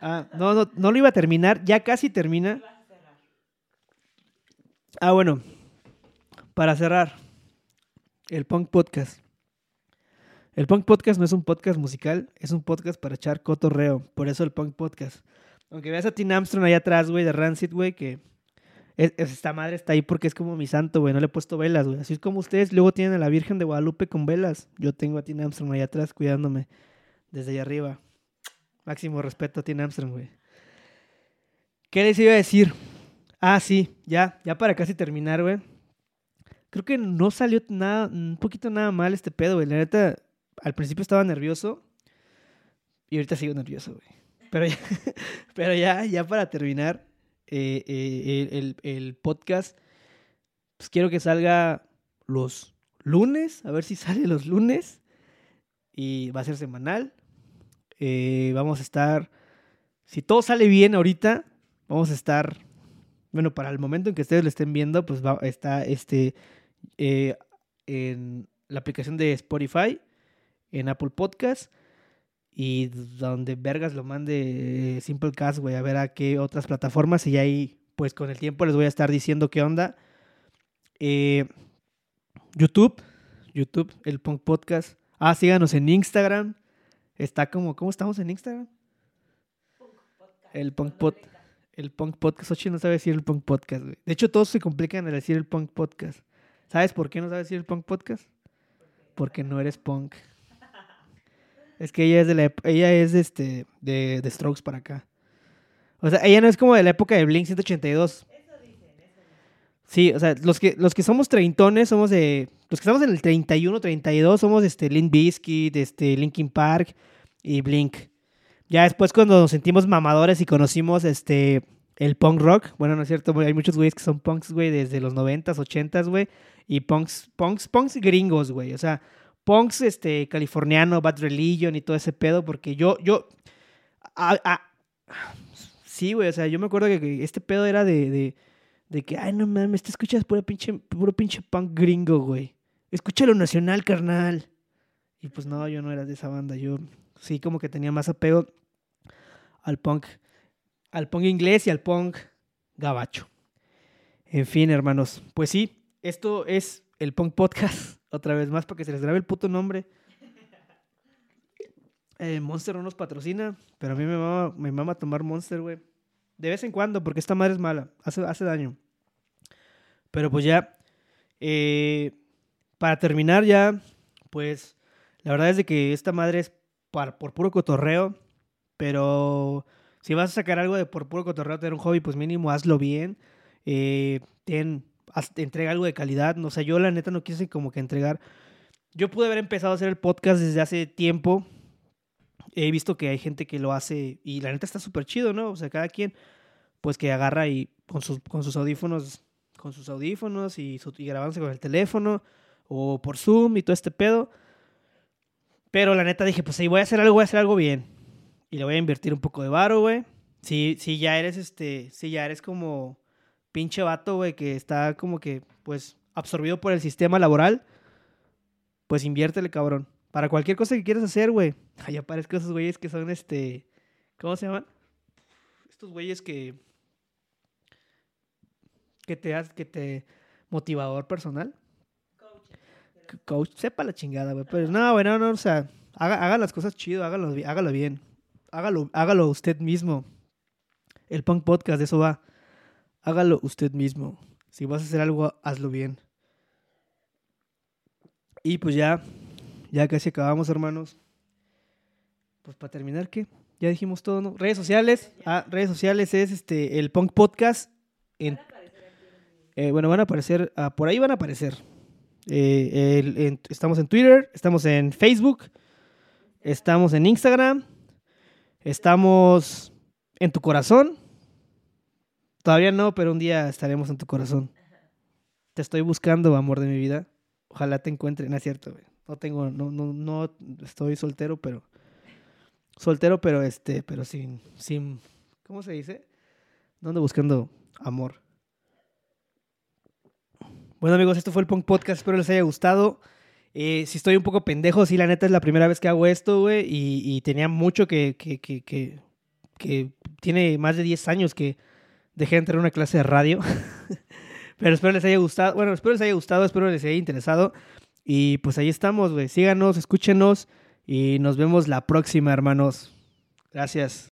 Ah, 0.04 0.26
no, 0.34 0.52
no, 0.52 0.68
no 0.74 0.90
lo 0.90 0.98
iba 0.98 1.10
a 1.10 1.12
terminar, 1.12 1.64
ya 1.64 1.84
casi 1.84 2.10
termina. 2.10 2.60
Ah, 5.00 5.12
bueno, 5.12 5.40
para 6.54 6.74
cerrar, 6.74 7.14
el 8.28 8.44
Punk 8.44 8.68
Podcast. 8.68 9.21
El 10.54 10.66
Punk 10.66 10.84
Podcast 10.84 11.18
no 11.18 11.24
es 11.24 11.32
un 11.32 11.42
podcast 11.42 11.78
musical, 11.78 12.30
es 12.38 12.50
un 12.50 12.62
podcast 12.62 13.00
para 13.00 13.14
echar 13.14 13.42
cotorreo. 13.42 14.00
Por 14.14 14.28
eso 14.28 14.44
el 14.44 14.50
Punk 14.52 14.74
Podcast. 14.74 15.24
Aunque 15.70 15.90
veas 15.90 16.04
a 16.04 16.12
Tim 16.12 16.30
Armstrong 16.30 16.64
allá 16.66 16.76
atrás, 16.78 17.10
güey, 17.10 17.24
de 17.24 17.32
Rancid, 17.32 17.72
güey, 17.72 17.94
que 17.94 18.18
es- 18.98 19.14
es- 19.16 19.32
esta 19.32 19.54
madre 19.54 19.76
está 19.76 19.94
ahí 19.94 20.02
porque 20.02 20.26
es 20.26 20.34
como 20.34 20.54
mi 20.56 20.66
santo, 20.66 21.00
güey. 21.00 21.14
No 21.14 21.20
le 21.20 21.26
he 21.26 21.28
puesto 21.30 21.56
velas, 21.56 21.86
güey. 21.86 22.00
Así 22.00 22.12
es 22.12 22.18
como 22.18 22.38
ustedes 22.40 22.72
luego 22.74 22.92
tienen 22.92 23.14
a 23.14 23.18
la 23.18 23.30
Virgen 23.30 23.58
de 23.58 23.64
Guadalupe 23.64 24.06
con 24.08 24.26
velas. 24.26 24.68
Yo 24.78 24.92
tengo 24.92 25.16
a 25.16 25.22
Tim 25.22 25.40
Armstrong 25.40 25.72
allá 25.72 25.84
atrás 25.84 26.12
cuidándome 26.12 26.68
desde 27.30 27.52
allá 27.52 27.62
arriba. 27.62 28.00
Máximo 28.84 29.22
respeto 29.22 29.60
a 29.60 29.62
Tim 29.62 29.80
Armstrong, 29.80 30.10
güey. 30.12 30.28
¿Qué 31.88 32.02
les 32.04 32.18
iba 32.18 32.32
a 32.32 32.36
decir? 32.36 32.74
Ah, 33.40 33.58
sí, 33.60 33.96
ya, 34.04 34.40
ya 34.44 34.58
para 34.58 34.74
casi 34.74 34.94
terminar, 34.94 35.40
güey. 35.42 35.58
Creo 36.68 36.84
que 36.84 36.98
no 36.98 37.30
salió 37.30 37.62
nada, 37.68 38.06
un 38.06 38.36
poquito 38.38 38.68
nada 38.70 38.92
mal 38.92 39.14
este 39.14 39.30
pedo, 39.30 39.56
güey. 39.56 39.66
La 39.66 39.76
neta, 39.76 40.16
al 40.60 40.74
principio 40.74 41.02
estaba 41.02 41.24
nervioso 41.24 41.82
y 43.08 43.16
ahorita 43.16 43.36
sigo 43.36 43.54
nervioso, 43.54 43.92
güey. 43.94 44.22
Pero 45.54 45.74
ya, 45.74 46.04
ya, 46.04 46.26
para 46.26 46.50
terminar 46.50 47.06
eh, 47.46 47.84
eh, 47.86 48.48
el, 48.52 48.76
el- 48.82 49.14
podcast, 49.14 49.78
pues 50.76 50.90
quiero 50.90 51.10
que 51.10 51.20
salga 51.20 51.88
los 52.26 52.74
lunes, 53.02 53.64
a 53.64 53.70
ver 53.70 53.84
si 53.84 53.96
sale 53.96 54.26
los 54.26 54.46
lunes. 54.46 55.00
Y 55.94 56.30
va 56.30 56.40
a 56.40 56.44
ser 56.44 56.56
semanal. 56.56 57.12
Eh, 57.98 58.52
vamos 58.54 58.78
a 58.78 58.82
estar, 58.82 59.30
si 60.06 60.22
todo 60.22 60.40
sale 60.40 60.66
bien 60.66 60.94
ahorita, 60.94 61.44
vamos 61.88 62.10
a 62.10 62.14
estar 62.14 62.56
bueno, 63.30 63.54
para 63.54 63.70
el 63.70 63.78
momento 63.78 64.08
en 64.10 64.14
que 64.14 64.22
ustedes 64.22 64.42
lo 64.42 64.48
estén 64.48 64.72
viendo, 64.74 65.06
pues 65.06 65.24
va, 65.24 65.38
está 65.42 65.84
este 65.84 66.34
en 66.98 68.48
la 68.68 68.80
aplicación 68.80 69.16
de 69.16 69.32
Spotify, 69.32 70.00
en 70.72 70.88
Apple 70.88 71.10
Podcast 71.10 71.70
y 72.54 72.88
donde 72.88 73.54
Vergas 73.54 73.94
lo 73.94 74.04
mande 74.04 74.96
eh, 74.96 75.00
Simplecast, 75.00 75.58
güey, 75.58 75.74
a 75.74 75.82
ver 75.82 75.96
a 75.96 76.08
qué 76.08 76.38
otras 76.38 76.66
plataformas 76.66 77.26
y 77.26 77.38
ahí, 77.38 77.78
pues 77.96 78.14
con 78.14 78.30
el 78.30 78.38
tiempo 78.38 78.66
les 78.66 78.74
voy 78.74 78.84
a 78.84 78.88
estar 78.88 79.10
diciendo 79.10 79.50
qué 79.50 79.62
onda. 79.62 79.96
Eh, 80.98 81.46
YouTube, 82.54 83.00
YouTube, 83.54 83.92
el 84.04 84.20
Punk 84.20 84.42
Podcast. 84.42 84.98
Ah, 85.18 85.34
síganos 85.34 85.72
en 85.74 85.88
Instagram. 85.88 86.54
Está 87.16 87.50
como, 87.50 87.76
¿cómo 87.76 87.90
estamos 87.90 88.18
en 88.18 88.30
Instagram? 88.30 88.68
Punk 89.78 89.94
podcast. 90.18 90.56
El 90.56 90.72
Punk 90.72 90.90
con 90.90 90.98
Pod. 90.98 91.14
doble 91.14 91.28
K. 91.28 91.32
El 91.74 91.90
punk 91.90 92.16
podcast. 92.18 92.50
Ochi 92.50 92.68
no 92.68 92.78
sabe 92.78 92.94
decir 92.94 93.14
el 93.14 93.22
punk 93.22 93.44
podcast, 93.44 93.82
güey. 93.82 93.96
De 94.04 94.12
hecho, 94.12 94.30
todos 94.30 94.50
se 94.50 94.60
complican 94.60 95.06
al 95.06 95.12
decir 95.12 95.36
el 95.36 95.46
punk 95.46 95.70
podcast. 95.70 96.20
¿Sabes 96.68 96.92
por 96.92 97.08
qué 97.08 97.20
no 97.20 97.28
sabe 97.28 97.38
decir 97.38 97.56
el 97.56 97.64
punk 97.64 97.86
podcast? 97.86 98.28
Porque 99.14 99.42
no 99.42 99.58
eres 99.58 99.78
punk. 99.78 100.14
Es 101.82 101.90
que 101.90 102.04
ella 102.04 102.20
es 102.20 102.28
de 102.28 102.34
la 102.34 102.52
ella 102.62 102.92
es 102.92 103.12
este 103.12 103.66
de, 103.80 104.20
de 104.22 104.30
Strokes 104.30 104.62
para 104.62 104.78
acá. 104.78 105.04
O 105.98 106.08
sea, 106.08 106.20
ella 106.22 106.40
no 106.40 106.46
es 106.46 106.56
como 106.56 106.76
de 106.76 106.84
la 106.84 106.90
época 106.90 107.16
de 107.16 107.24
Blink 107.24 107.46
182. 107.46 108.12
Eso 108.12 108.26
dicen, 108.62 108.74
eso 108.96 109.00
dicen. 109.00 109.24
Sí, 109.88 110.12
o 110.12 110.20
sea, 110.20 110.36
los 110.44 110.60
que 110.60 110.76
los 110.78 110.94
que 110.94 111.02
somos 111.02 111.28
treintones 111.28 111.88
somos 111.88 112.10
de 112.10 112.48
los 112.70 112.78
que 112.78 112.84
estamos 112.84 113.02
en 113.02 113.10
el 113.10 113.20
31, 113.20 113.80
32 113.80 114.40
somos 114.40 114.62
este 114.62 114.88
Limp 114.90 115.10
Bizkit, 115.10 115.74
este 115.74 116.16
Linkin 116.16 116.50
Park 116.50 116.94
y 117.42 117.62
Blink. 117.62 117.96
Ya 118.68 118.84
después 118.84 119.12
cuando 119.12 119.40
nos 119.40 119.50
sentimos 119.50 119.88
mamadores 119.88 120.40
y 120.40 120.46
conocimos 120.46 121.02
este 121.02 121.64
el 121.96 122.14
punk 122.14 122.40
rock, 122.40 122.66
bueno, 122.78 122.94
no 122.94 123.02
es 123.02 123.08
cierto, 123.08 123.36
hay 123.40 123.54
muchos 123.54 123.76
güeyes 123.76 123.96
que 123.96 124.04
son 124.04 124.20
punks, 124.20 124.52
güey, 124.52 124.70
desde 124.70 125.00
los 125.00 125.14
90s, 125.14 125.56
80s, 125.56 126.08
güey, 126.08 126.28
y 126.68 126.78
punks 126.78 127.28
punks 127.34 127.66
punks 127.66 127.96
gringos, 127.96 128.52
güey, 128.52 128.72
o 128.72 128.78
sea, 128.78 129.02
punks 129.44 129.80
este 129.82 130.28
californiano, 130.28 131.00
Bad 131.00 131.18
Religion 131.20 131.74
y 131.76 131.80
todo 131.80 131.96
ese 131.96 132.12
pedo 132.12 132.44
porque 132.44 132.76
yo 132.76 132.98
yo 133.00 133.28
a- 134.14 134.38
a- 134.44 134.62
sí, 135.84 136.12
güey, 136.12 136.28
o 136.28 136.32
sea, 136.32 136.46
yo 136.46 136.58
me 136.58 136.66
acuerdo 136.66 136.88
que, 136.88 137.22
este 137.24 137.40
pedo 137.40 137.66
era 137.66 137.84
de, 137.84 138.10
de 138.10 138.34
de 138.88 139.02
que, 139.06 139.16
ay, 139.16 139.32
no 139.32 139.46
mames, 139.46 139.82
te 139.82 139.88
escuchas 139.90 140.22
puro 140.24 140.42
pinche, 140.42 140.74
puro 140.74 141.14
pinche 141.14 141.40
punk 141.40 141.70
gringo, 141.72 142.18
güey. 142.18 142.54
Escucha 142.90 143.24
lo 143.24 143.34
nacional, 143.34 143.84
carnal. 143.84 144.50
Y 145.22 145.28
pues 145.28 145.46
no, 145.46 145.66
yo 145.66 145.80
no 145.80 145.90
era 145.90 146.04
de 146.04 146.12
esa 146.12 146.28
banda. 146.28 146.56
Yo 146.56 146.78
sí 147.18 147.40
como 147.40 147.58
que 147.58 147.70
tenía 147.70 147.90
más 147.90 148.10
apego 148.10 148.48
al 149.62 149.78
punk, 149.78 150.04
al 150.90 151.08
punk 151.08 151.24
inglés 151.24 151.66
y 151.66 151.70
al 151.70 151.80
punk 151.80 152.18
gabacho. 152.76 153.30
En 154.26 154.44
fin, 154.44 154.68
hermanos, 154.68 155.22
pues 155.32 155.48
sí, 155.48 155.82
esto 156.02 156.44
es 156.44 156.82
el 156.98 157.14
punk 157.14 157.34
podcast. 157.34 157.98
Otra 158.12 158.34
vez 158.34 158.50
más 158.50 158.66
para 158.66 158.76
que 158.76 158.84
se 158.84 158.92
les 158.92 159.00
grabe 159.00 159.18
el 159.18 159.24
puto 159.24 159.48
nombre. 159.48 159.86
Eh, 162.18 162.38
Monster 162.40 162.76
no 162.76 162.82
nos 162.84 162.94
patrocina, 162.94 163.56
pero 163.78 163.94
a 163.94 163.96
mí 163.96 164.04
me 164.04 164.16
mama, 164.16 164.54
me 164.56 164.70
mama 164.70 164.94
tomar 164.94 165.24
Monster, 165.24 165.60
güey. 165.60 165.78
De 166.38 166.50
vez 166.50 166.62
en 166.62 166.70
cuando, 166.70 167.02
porque 167.02 167.18
esta 167.18 167.34
madre 167.34 167.54
es 167.54 167.58
mala, 167.58 167.88
hace, 168.04 168.24
hace 168.24 168.44
daño. 168.44 168.76
Pero 170.12 170.30
pues 170.30 170.44
ya, 170.44 170.76
eh, 171.40 172.12
para 172.78 173.00
terminar 173.00 173.42
ya, 173.44 173.80
pues 174.30 174.76
la 175.22 175.32
verdad 175.32 175.50
es 175.50 175.56
de 175.56 175.64
que 175.64 175.92
esta 175.92 176.12
madre 176.12 176.38
es 176.38 176.52
par- 176.92 177.18
por 177.18 177.32
puro 177.34 177.50
cotorreo, 177.50 178.14
pero 178.76 179.66
si 180.00 180.14
vas 180.14 180.30
a 180.30 180.34
sacar 180.34 180.60
algo 180.60 180.76
de 180.76 180.86
por 180.86 181.08
puro 181.08 181.24
cotorreo, 181.24 181.58
tener 181.58 181.72
un 181.74 181.80
hobby, 181.80 181.98
pues 181.98 182.14
mínimo 182.14 182.52
hazlo 182.52 182.78
bien. 182.78 183.16
Eh, 183.66 184.20
ten, 184.44 184.84
entrega 185.36 185.70
algo 185.70 185.84
de 185.84 185.94
calidad. 185.94 186.36
No, 186.36 186.48
o 186.48 186.50
sea, 186.50 186.62
yo 186.62 186.78
la 186.78 186.90
neta 186.90 187.10
no 187.10 187.22
quise 187.22 187.48
como 187.48 187.70
que 187.70 187.80
entregar. 187.80 188.20
Yo 188.94 189.10
pude 189.10 189.26
haber 189.26 189.38
empezado 189.38 189.72
a 189.72 189.76
hacer 189.76 189.88
el 189.88 189.96
podcast 189.96 190.40
desde 190.40 190.60
hace 190.60 190.86
tiempo. 190.86 191.46
He 192.54 192.70
visto 192.70 192.96
que 192.96 193.08
hay 193.08 193.18
gente 193.18 193.46
que 193.46 193.58
lo 193.58 193.72
hace 193.72 194.18
y 194.22 194.40
la 194.42 194.52
neta 194.52 194.66
está 194.66 194.78
súper 194.78 195.04
chido, 195.06 195.32
¿no? 195.32 195.50
O 195.50 195.56
sea, 195.56 195.70
cada 195.70 195.88
quien, 195.88 196.12
pues 196.80 196.98
que 196.98 197.10
agarra 197.10 197.48
y 197.48 197.70
con 197.86 198.02
sus, 198.02 198.20
con 198.28 198.42
sus 198.42 198.56
audífonos, 198.56 199.22
con 199.56 199.72
sus 199.72 199.88
audífonos 199.88 200.58
y, 200.58 200.78
su- 200.78 200.92
grabándose 200.98 201.40
con 201.40 201.50
el 201.50 201.60
teléfono 201.60 202.22
o 202.68 203.00
por 203.00 203.16
Zoom 203.16 203.56
y 203.56 203.62
todo 203.62 203.72
este 203.72 203.90
pedo. 203.90 204.30
Pero 205.70 205.94
la 205.94 206.04
neta 206.04 206.24
dije, 206.24 206.42
pues 206.42 206.56
si 206.56 206.68
voy 206.68 206.80
a 206.80 206.82
hacer 206.82 207.00
algo, 207.00 207.14
voy 207.14 207.22
a 207.22 207.24
hacer 207.24 207.40
algo 207.40 207.56
bien. 207.56 207.86
Y 208.50 208.58
le 208.58 208.64
voy 208.64 208.74
a 208.74 208.78
invertir 208.78 209.14
un 209.14 209.20
poco 209.20 209.42
de 209.42 209.48
varo, 209.48 209.80
güey. 209.80 210.04
Si, 210.42 210.76
si 210.78 210.98
ya 210.98 211.18
eres 211.18 211.38
este, 211.38 211.88
si 211.92 212.10
ya 212.10 212.26
eres 212.26 212.42
como 212.42 212.98
pinche 213.52 213.82
vato, 213.82 214.16
güey, 214.16 214.34
que 214.34 214.56
está 214.56 214.94
como 214.96 215.20
que, 215.20 215.42
pues, 215.62 215.96
absorbido 216.14 216.60
por 216.60 216.72
el 216.72 216.80
sistema 216.80 217.18
laboral, 217.18 217.62
pues 218.86 219.04
inviértele, 219.04 219.50
cabrón. 219.50 219.86
Para 220.10 220.28
cualquier 220.28 220.56
cosa 220.56 220.74
que 220.74 220.84
quieras 220.84 221.04
hacer, 221.04 221.30
güey. 221.30 221.54
Ay, 221.86 221.96
aparezco 221.96 222.36
esos 222.36 222.52
güeyes 222.52 222.78
que 222.78 222.88
son 222.88 223.08
este. 223.10 223.66
¿Cómo 224.20 224.36
se 224.36 224.46
llaman? 224.46 224.66
Estos 225.70 225.90
güeyes 225.90 226.20
que. 226.22 226.54
Que 229.06 229.16
te 229.16 229.34
has, 229.34 229.50
que 229.50 229.64
te. 229.64 230.04
Motivador 230.50 231.06
personal. 231.06 231.54
C- 233.10 233.18
Coach, 233.24 233.50
sepa 233.56 233.84
la 233.84 233.92
chingada, 233.94 234.32
güey. 234.32 234.44
Pero 234.50 234.68
no, 234.68 234.92
güey, 234.92 235.04
no, 235.04 235.18
no, 235.18 235.30
o 235.30 235.36
sea, 235.36 235.68
haga, 235.96 236.24
haga 236.24 236.38
las 236.38 236.52
cosas 236.52 236.76
chido, 236.76 237.04
hágalo, 237.04 237.34
hágalo 237.46 237.72
bien. 237.72 238.00
Hágalo, 238.50 238.90
hágalo 238.92 239.28
usted 239.28 239.58
mismo. 239.60 240.04
El 241.08 241.24
Punk 241.24 241.42
Podcast, 241.44 241.78
de 241.78 241.84
eso 241.84 241.98
va. 241.98 242.20
Hágalo 243.02 243.40
usted 243.42 243.72
mismo. 243.72 244.18
Si 244.50 244.64
vas 244.64 244.82
a 244.82 244.84
hacer 244.84 245.00
algo, 245.00 245.34
hazlo 245.42 245.70
bien. 245.70 245.98
Y 248.42 248.58
pues 248.58 248.74
ya, 248.74 249.02
ya 249.70 249.88
casi 249.88 250.08
acabamos, 250.08 250.48
hermanos. 250.48 250.96
Pues 252.42 252.56
para 252.56 252.70
terminar, 252.70 253.08
¿qué? 253.08 253.26
Ya 253.60 253.68
dijimos 253.68 254.02
todo, 254.02 254.20
¿no? 254.20 254.34
Redes 254.36 254.56
sociales. 254.56 255.12
Ah, 255.24 255.46
redes 255.48 255.68
sociales 255.68 256.12
es 256.14 256.32
este 256.32 256.78
el 256.78 256.90
Punk 256.90 257.12
Podcast. 257.12 257.70
Eh, 258.18 259.70
bueno, 259.70 259.88
van 259.88 260.00
a 260.00 260.04
aparecer, 260.04 260.52
ah, 260.56 260.74
por 260.74 260.88
ahí 260.88 260.98
van 260.98 261.10
a 261.10 261.14
aparecer. 261.14 261.56
Eh, 262.28 263.38
estamos 263.48 263.78
en 263.78 263.86
Twitter, 263.86 264.30
estamos 264.32 264.64
en 264.64 264.92
Facebook, 264.92 265.44
estamos 266.40 266.92
en 266.94 267.06
Instagram, 267.06 267.64
estamos 268.60 269.72
en 270.18 270.30
tu 270.30 270.40
corazón. 270.40 271.01
Todavía 272.42 272.72
no, 272.72 272.94
pero 272.94 273.12
un 273.12 273.18
día 273.18 273.48
estaremos 273.48 273.88
en 273.88 273.96
tu 273.96 274.06
corazón. 274.06 274.50
Te 275.54 275.62
estoy 275.62 275.80
buscando, 275.80 276.34
amor 276.34 276.58
de 276.60 276.66
mi 276.66 276.76
vida. 276.76 277.06
Ojalá 277.48 277.78
te 277.78 277.90
encuentre. 277.90 278.28
No 278.28 278.36
es 278.36 278.42
cierto, 278.42 278.72
güey. 278.72 278.84
No 279.06 279.16
tengo, 279.16 279.50
no, 279.50 279.70
no, 279.70 279.92
no 279.92 280.34
estoy 280.64 280.96
soltero, 280.96 281.36
pero. 281.36 281.62
Soltero, 282.76 283.20
pero 283.20 283.42
este, 283.42 283.82
pero 283.82 284.04
sin, 284.04 284.40
sin. 284.56 285.00
¿Cómo 285.46 285.62
se 285.62 285.72
dice? 285.72 286.06
No 286.80 286.88
ando 286.88 287.00
buscando 287.00 287.48
amor. 287.78 288.20
Bueno, 290.80 290.96
amigos, 290.96 291.16
esto 291.16 291.30
fue 291.30 291.42
el 291.42 291.46
Punk 291.46 291.64
Podcast. 291.64 291.98
Espero 291.98 292.16
les 292.16 292.28
haya 292.28 292.42
gustado. 292.42 293.00
Eh, 293.54 293.84
si 293.86 293.98
estoy 293.98 294.16
un 294.16 294.22
poco 294.24 294.44
pendejo, 294.44 294.84
sí, 294.86 294.96
la 294.96 295.06
neta 295.06 295.26
es 295.26 295.32
la 295.32 295.40
primera 295.40 295.68
vez 295.68 295.78
que 295.78 295.86
hago 295.86 296.06
esto, 296.06 296.40
güey. 296.40 296.64
Y, 296.66 297.02
y 297.04 297.20
tenía 297.20 297.46
mucho 297.46 297.86
que, 297.86 298.16
que, 298.18 298.40
que, 298.40 298.62
que, 298.62 298.98
que 299.58 299.92
tiene 300.20 300.58
más 300.58 300.76
de 300.76 300.82
10 300.82 301.06
años 301.06 301.34
que 301.34 301.56
dejé 302.14 302.36
de 302.36 302.40
entrar 302.40 302.58
una 302.58 302.70
clase 302.70 302.98
de 302.98 303.02
radio. 303.02 303.40
Pero 304.58 304.74
espero 304.74 304.92
les 304.92 305.04
haya 305.04 305.16
gustado. 305.16 305.54
Bueno, 305.54 305.72
espero 305.72 305.92
les 305.92 306.02
haya 306.02 306.14
gustado, 306.14 306.44
espero 306.44 306.70
les 306.70 306.84
haya 306.84 306.94
interesado. 306.94 307.52
Y 308.04 308.38
pues 308.38 308.58
ahí 308.58 308.68
estamos, 308.68 309.12
güey. 309.12 309.28
Síganos, 309.28 309.76
escúchenos 309.76 310.48
y 310.86 311.18
nos 311.18 311.36
vemos 311.36 311.68
la 311.68 311.86
próxima, 311.86 312.32
hermanos. 312.32 312.94
Gracias. 313.52 314.11